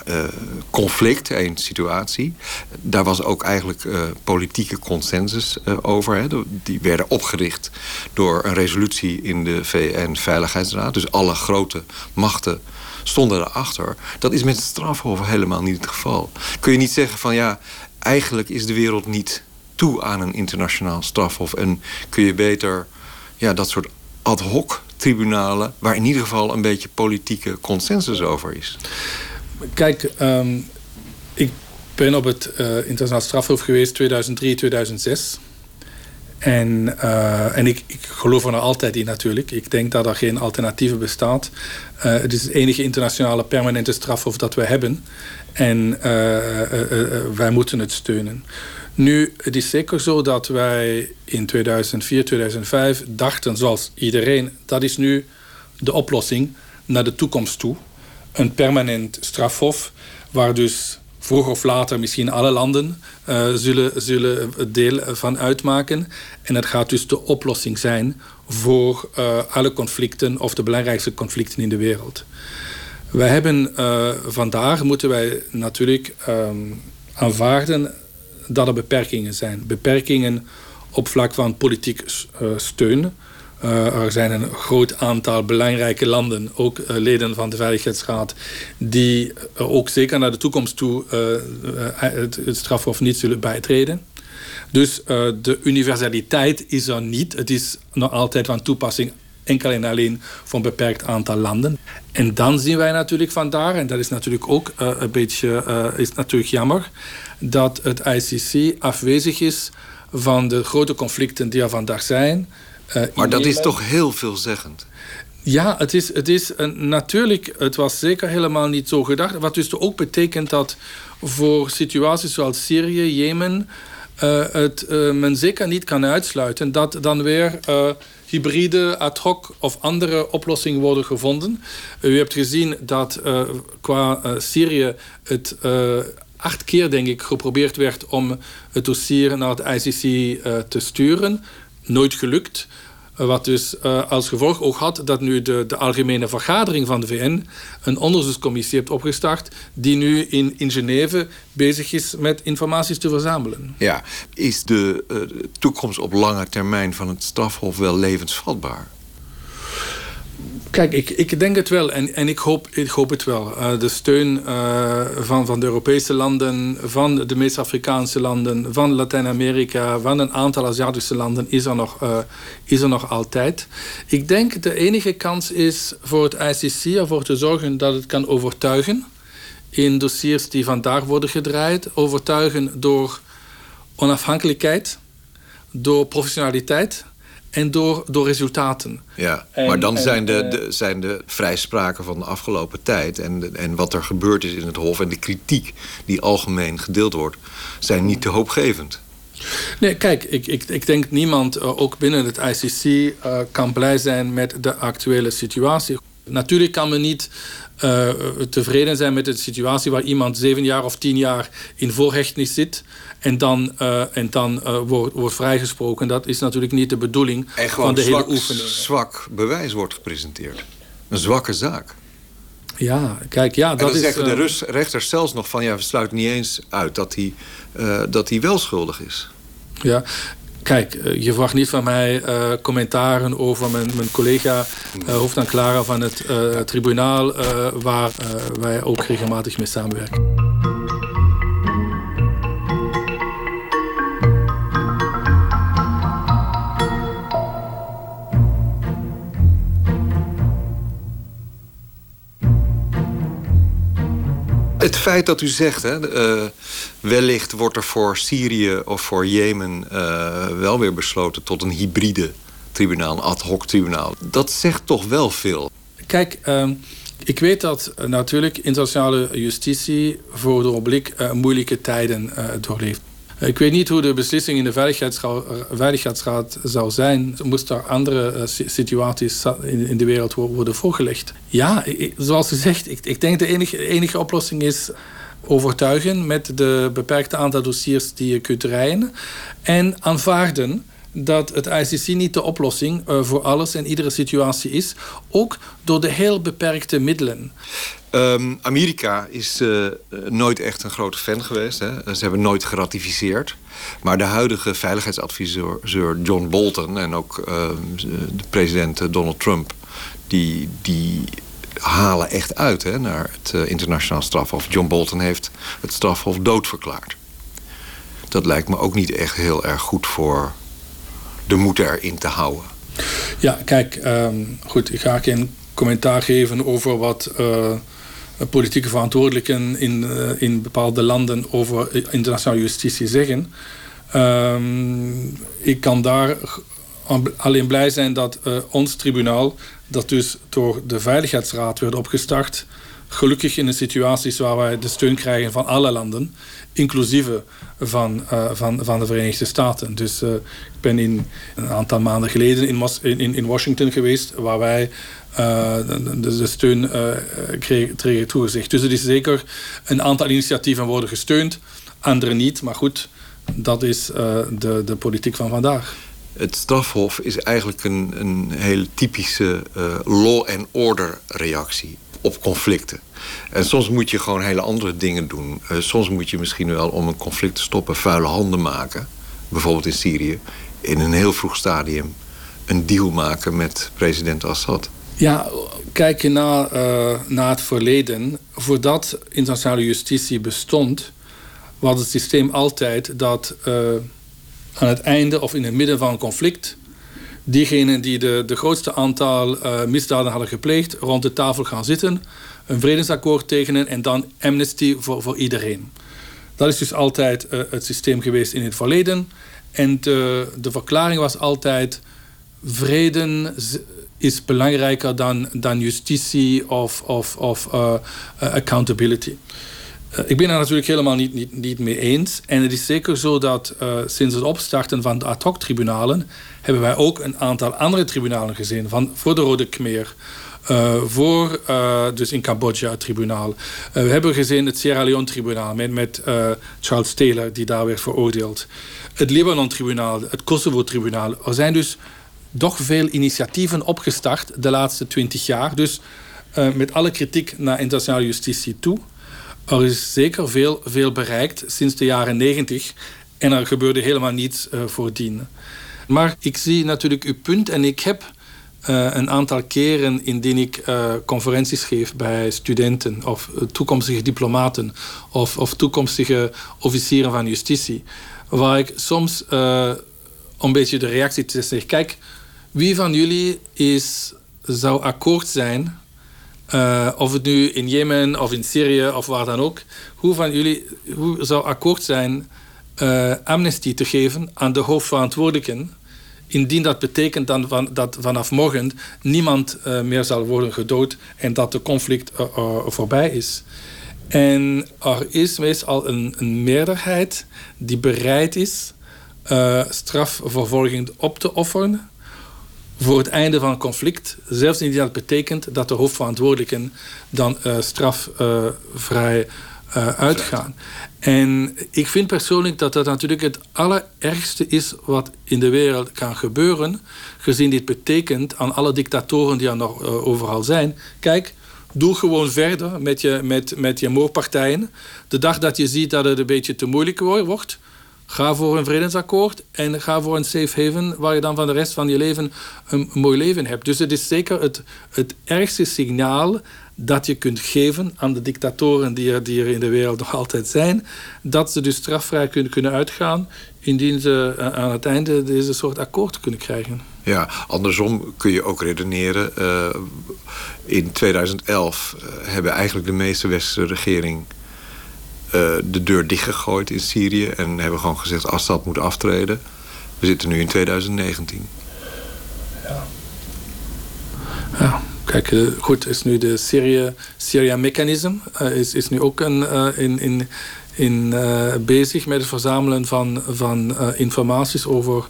[0.69, 2.33] conflict, één situatie.
[2.81, 3.87] Daar was ook eigenlijk
[4.23, 6.15] politieke consensus over.
[6.15, 6.27] Hè.
[6.63, 7.71] Die werden opgericht
[8.13, 10.93] door een resolutie in de VN-veiligheidsraad.
[10.93, 11.83] Dus alle grote
[12.13, 12.61] machten
[13.03, 13.95] stonden erachter.
[14.19, 16.31] Dat is met het strafhof helemaal niet het geval.
[16.59, 17.59] Kun je niet zeggen van ja,
[17.99, 19.43] eigenlijk is de wereld niet
[19.81, 22.87] toe aan een internationaal strafhof en kun je beter
[23.37, 23.87] ja, dat soort
[24.21, 25.73] ad hoc tribunalen...
[25.79, 28.77] waar in ieder geval een beetje politieke consensus over is.
[29.73, 30.67] Kijk, um,
[31.33, 31.51] ik
[31.95, 35.39] ben op het uh, internationaal strafhof geweest 2003, 2006...
[36.37, 39.51] En, uh, en ik, ik, geloof er nog altijd in natuurlijk.
[39.51, 41.49] Ik denk dat er geen alternatieve bestaat.
[41.97, 45.03] Uh, het is het enige internationale permanente strafhof dat we hebben.
[45.53, 45.99] En
[47.35, 48.43] wij moeten het steunen.
[49.01, 54.97] Nu, het is zeker zo dat wij in 2004, 2005 dachten, zoals iedereen, dat is
[54.97, 55.25] nu
[55.79, 56.53] de oplossing
[56.85, 57.75] naar de toekomst toe.
[58.31, 59.91] Een permanent strafhof,
[60.31, 66.07] waar dus vroeg of later misschien alle landen uh, zullen, zullen deel van uitmaken.
[66.41, 71.63] En het gaat dus de oplossing zijn voor uh, alle conflicten of de belangrijkste conflicten
[71.63, 72.23] in de wereld.
[73.11, 76.81] Wij hebben uh, vandaag moeten wij natuurlijk um,
[77.13, 78.00] aanvaarden
[78.53, 79.63] dat er beperkingen zijn.
[79.67, 80.47] Beperkingen
[80.91, 82.03] op vlak van politiek
[82.41, 83.13] uh, steun.
[83.63, 88.35] Uh, er zijn een groot aantal belangrijke landen, ook uh, leden van de Veiligheidsraad,
[88.77, 91.03] die ook zeker naar de toekomst toe
[91.95, 94.01] het, het strafhof niet zullen bijtreden.
[94.71, 95.01] Dus
[95.41, 97.33] de universaliteit is er niet.
[97.33, 99.11] Het is nog altijd van toepassing
[99.51, 101.77] enkel en alleen voor een beperkt aantal landen.
[102.11, 105.99] En dan zien wij natuurlijk vandaar, en dat is natuurlijk ook uh, een beetje uh,
[105.99, 106.89] is natuurlijk jammer,
[107.39, 109.69] dat het ICC afwezig is
[110.13, 112.49] van de grote conflicten die er vandaag zijn.
[113.15, 114.85] maar dat is toch heel veelzeggend?
[115.43, 119.37] Ja, het is, het is een, natuurlijk, het was zeker helemaal niet zo gedacht.
[119.37, 120.75] Wat dus ook betekent dat
[121.23, 123.69] voor situaties zoals Syrië, Jemen,
[124.23, 127.59] uh, het, uh, men zeker niet kan uitsluiten dat dan weer
[128.31, 131.63] hybride, ad hoc of andere oplossingen worden gevonden.
[132.01, 133.21] U hebt gezien dat
[133.81, 135.57] qua Syrië het
[136.37, 138.39] acht keer, denk ik, geprobeerd werd om
[138.71, 140.01] het dossier naar het ICC
[140.69, 141.43] te sturen.
[141.83, 142.67] Nooit gelukt.
[143.25, 147.07] Wat dus uh, als gevolg ook had dat nu de, de algemene vergadering van de
[147.07, 147.45] VN
[147.83, 153.75] een onderzoekscommissie heeft opgestart die nu in, in Genève bezig is met informaties te verzamelen.
[153.77, 154.03] Ja,
[154.33, 155.21] is de uh,
[155.59, 158.87] toekomst op lange termijn van het strafhof wel levensvatbaar?
[160.69, 163.57] Kijk, ik, ik denk het wel en, en ik, hoop, ik hoop het wel.
[163.57, 168.91] Uh, de steun uh, van, van de Europese landen, van de meest Afrikaanse landen, van
[168.93, 172.17] Latijns-Amerika, van een aantal Aziatische landen is er, nog, uh,
[172.63, 173.67] is er nog altijd.
[174.07, 178.27] Ik denk de enige kans is voor het ICC ervoor te zorgen dat het kan
[178.27, 179.05] overtuigen
[179.69, 181.95] in dossiers die vandaag worden gedraaid.
[181.95, 183.19] Overtuigen door
[183.95, 184.97] onafhankelijkheid,
[185.71, 187.05] door professionaliteit
[187.51, 188.99] en door, door resultaten.
[189.15, 193.19] Ja, maar dan zijn, de, de, zijn de vrijspraken van de afgelopen tijd...
[193.19, 195.73] En, en wat er gebeurd is in het Hof en de kritiek
[196.05, 197.37] die algemeen gedeeld wordt...
[197.79, 198.99] zijn niet te hoopgevend.
[199.79, 202.83] Nee, kijk, ik, ik, ik denk niemand, uh, ook binnen het ICC...
[203.25, 205.97] Uh, kan blij zijn met de actuele situatie.
[206.23, 207.29] Natuurlijk kan men niet
[207.83, 208.09] uh,
[208.49, 209.91] tevreden zijn met de situatie...
[209.91, 212.83] waar iemand zeven jaar of tien jaar in voorhechtenis zit
[213.19, 216.07] en dan, uh, en dan uh, wordt, wordt vrijgesproken.
[216.07, 218.67] Dat is natuurlijk niet de bedoeling van de zwak, hele oefening.
[218.67, 220.63] zwak bewijs wordt gepresenteerd.
[221.09, 221.95] Een zwakke zaak.
[222.77, 224.01] Ja, kijk, ja, en dat dan is...
[224.01, 225.63] zeggen de uh, rechters zelfs nog van...
[225.63, 227.33] ja, we sluiten niet eens uit dat hij,
[228.09, 229.29] dat hij wel schuldig is.
[229.81, 230.03] Ja,
[230.63, 234.65] Kijk, je vraagt niet van mij uh, commentaren over mijn, mijn collega
[235.07, 237.33] uh, hoofdaanklager van het uh, tribunaal,
[237.81, 238.11] waar
[238.59, 240.49] wij ook regelmatig mee samenwerken.
[254.77, 255.99] Het feit dat u zegt, hè,
[257.01, 262.31] wellicht wordt er voor Syrië of voor Jemen uh, wel weer besloten tot een hybride
[262.71, 264.15] tribunaal, een ad hoc tribunaal.
[264.19, 265.71] Dat zegt toch wel veel.
[266.05, 266.69] Kijk, uh,
[267.23, 273.01] ik weet dat natuurlijk internationale justitie voor de ogenblik moeilijke tijden doorleeft.
[273.39, 277.37] Ik weet niet hoe de beslissing in de Veiligheidsraad, Veiligheidsraad zou zijn.
[277.43, 281.33] Moest er andere situaties in de wereld worden voorgelegd?
[281.47, 281.85] Ja,
[282.17, 284.89] zoals u zegt, ik, ik denk de enige, enige oplossing is
[285.45, 289.13] overtuigen met de beperkte aantal dossiers die je kunt rijden.
[289.61, 294.95] En aanvaarden dat het ICC niet de oplossing uh, voor alles en iedere situatie is.
[295.29, 297.51] Ook door de heel beperkte middelen.
[298.11, 299.87] Um, Amerika is uh,
[300.29, 301.79] nooit echt een grote fan geweest.
[301.79, 302.15] Hè.
[302.15, 303.55] Ze hebben nooit geratificeerd.
[304.01, 305.79] Maar de huidige veiligheidsadviseur
[306.23, 306.99] John Bolton...
[306.99, 307.69] en ook uh,
[308.35, 309.73] de president Donald Trump...
[310.27, 311.23] die, die
[311.81, 314.65] halen echt uit hè, naar het internationaal strafhof.
[314.69, 315.51] John Bolton heeft
[315.81, 317.15] het strafhof doodverklaard.
[318.29, 320.51] Dat lijkt me ook niet echt heel erg goed voor
[321.47, 322.63] de moed erin te houden.
[323.39, 327.71] Ja, kijk, um, goed, ik ga geen commentaar geven over wat uh,
[328.49, 333.53] politieke verantwoordelijken in, uh, in bepaalde landen over internationale justitie zeggen.
[334.15, 336.37] Um, ik kan daar
[337.35, 339.55] alleen blij zijn dat ons tribunaal,
[339.91, 342.65] dat dus door de Veiligheidsraad werd opgestart,
[343.07, 346.35] gelukkig in een situatie is waar wij de steun krijgen van alle landen,
[346.73, 347.27] inclusief
[347.79, 349.95] van, uh, van, van de Verenigde Staten.
[349.95, 351.25] Dus uh, ik ben in,
[351.55, 354.89] een aantal maanden geleden in, in, in Washington geweest, waar wij
[355.31, 355.77] uh,
[356.17, 356.89] de, steun
[357.59, 358.69] kregen toegezegd.
[358.69, 359.43] Dus het is zeker
[359.85, 361.59] een aantal initiatieven worden gesteund,
[361.99, 363.09] andere niet, maar goed,
[363.53, 365.95] dat is de, de politiek van vandaag.
[366.33, 369.61] Het strafhof is eigenlijk een, een hele typische
[370.05, 372.99] law and order reactie op conflicten.
[373.51, 375.61] En soms moet je gewoon hele andere dingen doen.
[375.71, 379.07] Uh, soms moet je misschien wel om een conflict te stoppen vuile handen maken.
[379.49, 380.39] Bijvoorbeeld in Syrië.
[380.81, 382.15] In een heel vroeg stadium
[382.65, 384.89] een deal maken met president Assad.
[385.15, 385.49] Ja,
[385.91, 388.37] kijk je naar, uh, naar het verleden.
[388.51, 391.11] Voordat internationale justitie bestond...
[391.79, 393.55] was het systeem altijd dat
[394.73, 396.77] aan het einde of in het midden van een conflict
[397.43, 402.23] diegenen die de, de grootste aantal uh, misdaden hadden gepleegd rond de tafel gaan zitten,
[402.65, 405.91] een vredesakkoord tekenen en dan amnesty voor, voor iedereen.
[406.55, 409.29] Dat is dus altijd uh, het systeem geweest in het verleden.
[409.71, 412.01] En de, de verklaring was altijd
[412.63, 413.53] vrede
[414.17, 417.93] is belangrijker dan, dan justitie of, of, of uh,
[418.39, 419.35] accountability.
[420.11, 422.41] Uh, ik ben er natuurlijk helemaal niet, niet, niet mee eens.
[422.45, 426.29] En het is zeker zo dat uh, sinds het opstarten van de ad hoc tribunalen
[426.61, 428.89] hebben wij ook een aantal andere tribunalen gezien.
[428.89, 430.15] Van, voor de Rode Khmer,
[430.71, 433.55] uh, voor, uh, dus in Cambodja het tribunaal.
[433.93, 436.21] We hebben gezien het Sierra Leone tribunaal met, met
[436.79, 438.67] Charles Taylor die daar werd veroordeeld.
[439.13, 441.35] Het Libanon tribunaal, het Kosovo tribunaal.
[441.45, 441.97] Er zijn dus
[442.57, 445.75] toch veel initiatieven opgestart de laatste twintig jaar.
[445.75, 445.99] Dus
[446.73, 448.97] met alle kritiek naar internationale justitie toe.
[449.71, 452.93] Er is zeker veel, veel bereikt sinds de jaren negentig.
[453.37, 455.47] En er gebeurde helemaal niets voordien.
[456.07, 458.31] Maar ik zie natuurlijk uw punt en ik heb
[458.89, 464.93] uh, een aantal keren indien ik uh, conferenties geef bij studenten of toekomstige diplomaten
[465.29, 468.03] of, of, toekomstige officieren van justitie,
[468.49, 472.17] waar ik soms een beetje de reactie te zeggen: kijk,
[472.71, 476.00] wie van jullie is, zou akkoord zijn,
[477.17, 479.81] of het nu in Jemen of in Syrië of waar dan ook,
[480.15, 482.49] hoe van jullie hoe zou akkoord zijn
[483.43, 485.91] amnestie te geven aan de hoofdverantwoordelijken?
[486.47, 488.91] Indien dat betekent dan van, dat vanaf morgen
[489.21, 493.63] niemand uh, meer zal worden gedood en dat de conflict uh, uh, voorbij is.
[494.27, 497.45] En er is meestal een, een meerderheid
[497.77, 498.93] die bereid is
[499.89, 502.09] strafvervolging op te offeren
[503.01, 506.93] voor het einde van het conflict, zelfs indien dat betekent dat de hoofdverantwoordelijken
[507.29, 509.47] dan strafvrij
[510.17, 510.75] uitgaan.
[511.19, 516.35] En ik vind persoonlijk dat dat natuurlijk het allerergste is wat in de wereld kan
[516.35, 517.01] gebeuren,
[517.37, 520.97] gezien dit betekent aan alle dictatoren die er nog uh, overal zijn.
[521.19, 521.53] Kijk,
[521.93, 524.89] doe gewoon verder met je, met, met je moordpartijen.
[525.27, 527.79] De dag dat je ziet dat het een beetje te moeilijk wordt,
[528.31, 531.73] ga voor een vredesakkoord en ga voor een safe haven waar je dan van de
[531.73, 532.51] rest van je leven
[532.89, 533.85] een, mooi leven hebt.
[533.85, 536.59] Dus het is zeker het, het ergste signaal
[536.95, 540.35] dat je kunt geven aan de dictatoren die er, die er in de wereld nog
[540.35, 541.05] altijd zijn,
[541.41, 545.99] dat ze dus strafvrij kunnen, kunnen uitgaan indien ze eh, aan het einde deze soort
[545.99, 547.01] akkoord kunnen krijgen.
[547.23, 549.51] Ja, andersom kun je ook redeneren.
[549.59, 549.89] Uh,
[550.85, 554.45] in 2011 uh, hebben eigenlijk de meeste westerse regering
[555.55, 559.61] uh, de deur dichtgegooid in Syrië en hebben gewoon gezegd Assad moet aftreden.
[560.19, 561.67] We zitten nu in 2019.
[562.83, 563.03] Ja.
[564.79, 565.01] Ja.
[565.23, 566.57] Kijk, uh, goed, is nu de
[567.77, 570.47] Mechanism uh, is, is nu ook een, in, in,
[570.93, 571.33] in,
[571.85, 575.25] bezig met het verzamelen van, van informaties over.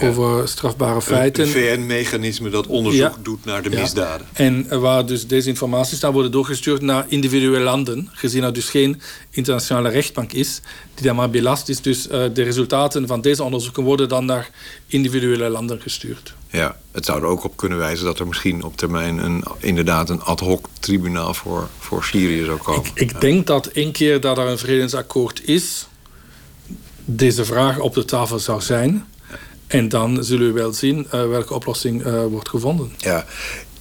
[0.00, 1.44] Over strafbare feiten.
[1.44, 3.22] Een VN-mechanisme dat onderzoek ja.
[3.22, 4.26] doet naar de misdaden.
[4.34, 4.44] Ja.
[4.44, 9.00] En waar dus deze informaties dan worden doorgestuurd naar individuele landen, gezien er dus geen
[9.30, 10.60] internationale rechtbank is,
[10.94, 11.80] die daar maar belast is.
[11.80, 14.50] Dus de resultaten van deze onderzoeken worden dan naar
[14.86, 16.34] individuele landen gestuurd.
[16.50, 20.10] Ja, het zou er ook op kunnen wijzen dat er misschien op termijn een, inderdaad
[20.10, 22.90] een ad hoc tribunaal voor, voor Syrië zou komen.
[22.94, 25.86] Ik, ik denk dat één keer dat er een vredesakkoord is,
[27.04, 29.06] deze vraag op de tafel zou zijn.
[29.66, 32.92] En dan zullen we wel zien uh, welke oplossing uh, wordt gevonden.
[32.98, 33.24] Ja,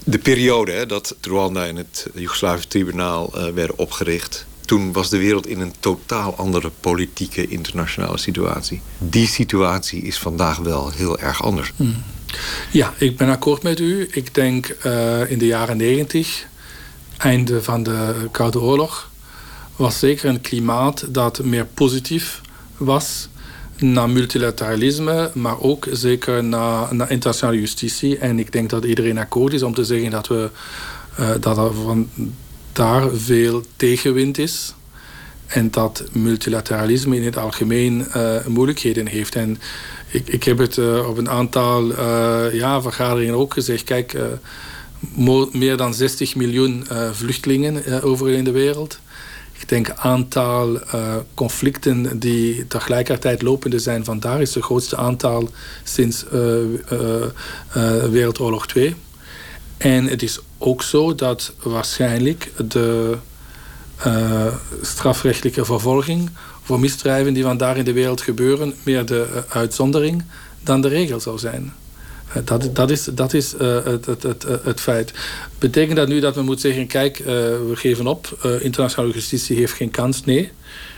[0.04, 4.46] de periode hè, dat Rwanda en het Joegoslavisch tribunaal uh, werden opgericht...
[4.66, 8.82] toen was de wereld in een totaal andere politieke internationale situatie.
[8.98, 11.72] Die situatie is vandaag wel heel erg anders.
[11.76, 12.04] Hmm.
[12.72, 14.08] Ja, ik ben akkoord met u.
[14.12, 16.48] Ik denk uh, in de jaren negentig,
[17.18, 19.10] einde van de Koude Oorlog...
[19.76, 22.42] was zeker een klimaat dat meer positief
[22.78, 23.28] was
[23.78, 28.18] naar multilateralisme, maar ook zeker naar, naar internationale justitie.
[28.18, 30.50] En ik denk dat iedereen akkoord is om te zeggen dat, we,
[31.20, 31.72] uh, dat er
[32.72, 34.74] daar veel tegenwind is.
[35.46, 39.36] En dat multilateralisme in het algemeen uh, moeilijkheden heeft.
[39.36, 39.58] En
[40.08, 41.86] ik, ik heb het uh, op een aantal
[42.52, 43.84] ja, vergaderingen ook gezegd.
[43.84, 44.18] Kijk,
[45.52, 49.00] meer dan 60 miljoen vluchtelingen overal in de wereld.
[49.60, 54.06] Ik denk aantal uh, conflicten die tegelijkertijd lopende zijn.
[54.06, 55.50] Vandaar is het grootste aantal
[55.84, 56.42] sinds uh,
[58.10, 58.96] Wereldoorlog 2.
[59.78, 63.18] En het is ook zo dat waarschijnlijk de
[64.82, 66.30] strafrechtelijke vervolging
[66.64, 70.24] voor misdrijven die vandaag in de wereld gebeuren, meer de uitzondering
[70.64, 71.74] dan de regel zou zijn.
[72.44, 75.14] Dat, dat is, dat is uh, het, het, het, het, feit.
[75.60, 79.92] Betekent dat nu dat we moeten zeggen: kijk, we geven op, internationale justitie heeft geen
[79.92, 80.26] kans?
[80.26, 80.52] Nee.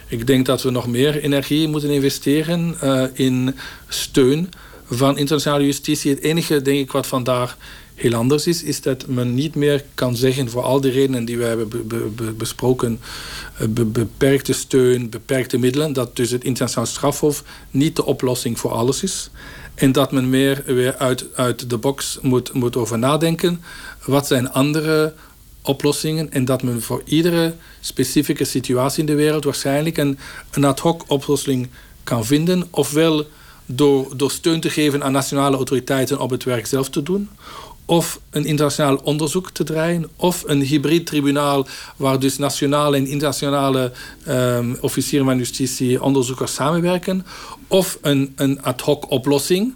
[0.08, 2.76] Ik denk dat we nog meer energie moeten investeren
[3.14, 3.56] in
[3.88, 4.50] steun
[4.90, 6.12] van internationale justitie.
[6.12, 7.58] Het enige, denk ik, wat vandaag
[7.98, 11.38] heel anders is, is dat men niet meer kan zeggen voor al die redenen die
[11.38, 13.00] we hebben be, be, besproken,
[13.58, 18.72] eh, be, beperkte steun, beperkte middelen, dat dus het internationaal strafhof niet de oplossing voor
[18.72, 19.30] alles is.
[19.76, 23.62] En dat men meer weer uit, uit de box moet, moet over nadenken.
[24.06, 25.14] Wat zijn andere
[25.62, 26.32] oplossingen?
[26.32, 30.20] En dat men voor iedere specifieke situatie in de wereld waarschijnlijk een,
[30.52, 31.70] een ad hoc oplossing
[32.04, 32.68] kan vinden.
[32.70, 33.28] Ofwel
[33.66, 37.30] door, door steun te geven aan nationale autoriteiten om het werk zelf te doen
[37.90, 43.92] of een internationaal onderzoek te draaien, of een hybrid tribunaal waar dus nationale en internationale
[44.28, 47.26] um, officieren van justitie onderzoekers samenwerken,
[47.68, 49.74] of een, een ad hoc oplossing,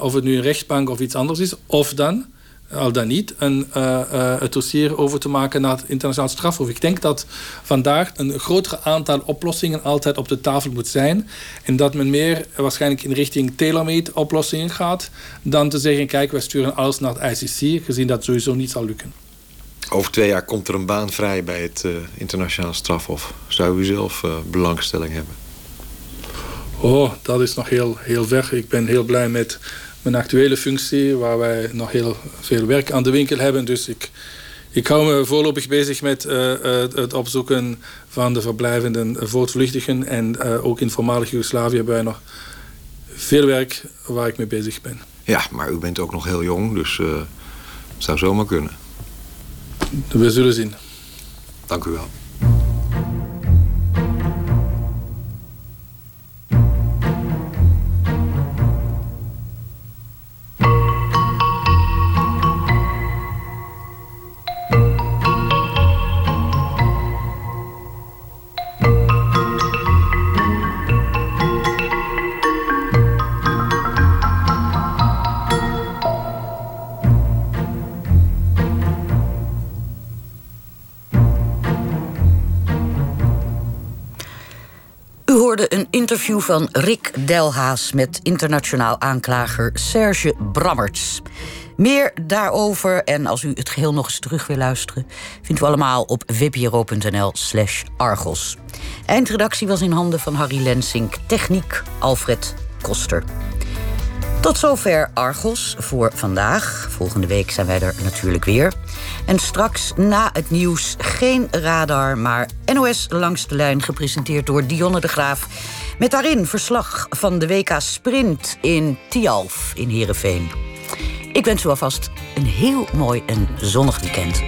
[0.00, 2.24] of het nu een rechtbank of iets anders is, of dan
[2.72, 6.68] al dan niet, een, uh, uh, het dossier over te maken naar het internationaal strafhof.
[6.68, 7.26] Ik denk dat
[7.62, 11.28] vandaag een groter aantal oplossingen altijd op de tafel moet zijn.
[11.62, 15.10] En dat men meer waarschijnlijk in richting tailor-made oplossingen gaat,
[15.42, 18.84] dan te zeggen, kijk, wij sturen alles naar het ICC, gezien dat sowieso niet zal
[18.84, 19.12] lukken.
[19.90, 23.32] Over twee jaar komt er een baan vrij bij het uh, internationaal strafhof.
[23.46, 25.34] Zou u zelf belangstelling hebben?
[26.80, 28.48] Oh, dat is nog heel, heel ver.
[28.52, 29.58] Ik ben heel blij met
[30.02, 33.64] mijn actuele functie, waar wij nog heel veel werk aan de winkel hebben.
[33.64, 34.10] Dus ik,
[34.70, 40.04] ik hou me voorlopig bezig met uh, uh, het opzoeken van de verblijvenden voortvluchtigen.
[40.04, 42.20] En uh, ook in voormalig Joegoslavië hebben wij nog
[43.12, 45.00] veel werk waar ik mee bezig ben.
[45.24, 48.70] Ja, maar u bent ook nog heel jong, dus het zou zomaar kunnen.
[50.08, 50.74] We zullen zien.
[51.66, 52.08] Dank u wel.
[86.28, 91.22] Interview van Rick Delhaas met internationaal aanklager Serge Brammerts.
[91.76, 95.06] Meer daarover en als u het geheel nog eens terug wil luisteren,
[95.42, 98.56] vindt u allemaal op vpro.nl/slash Argos.
[99.06, 103.24] Eindredactie was in handen van Harry Lensink, techniek Alfred Koster.
[104.40, 106.86] Tot zover Argos voor vandaag.
[106.90, 108.72] Volgende week zijn wij er natuurlijk weer.
[109.26, 113.82] En straks na het nieuws geen radar, maar NOS langs de lijn...
[113.82, 115.46] gepresenteerd door Dionne de Graaf.
[115.98, 120.50] Met daarin verslag van de WK Sprint in Tialf in Heerenveen.
[121.32, 124.42] Ik wens u alvast een heel mooi en zonnig weekend.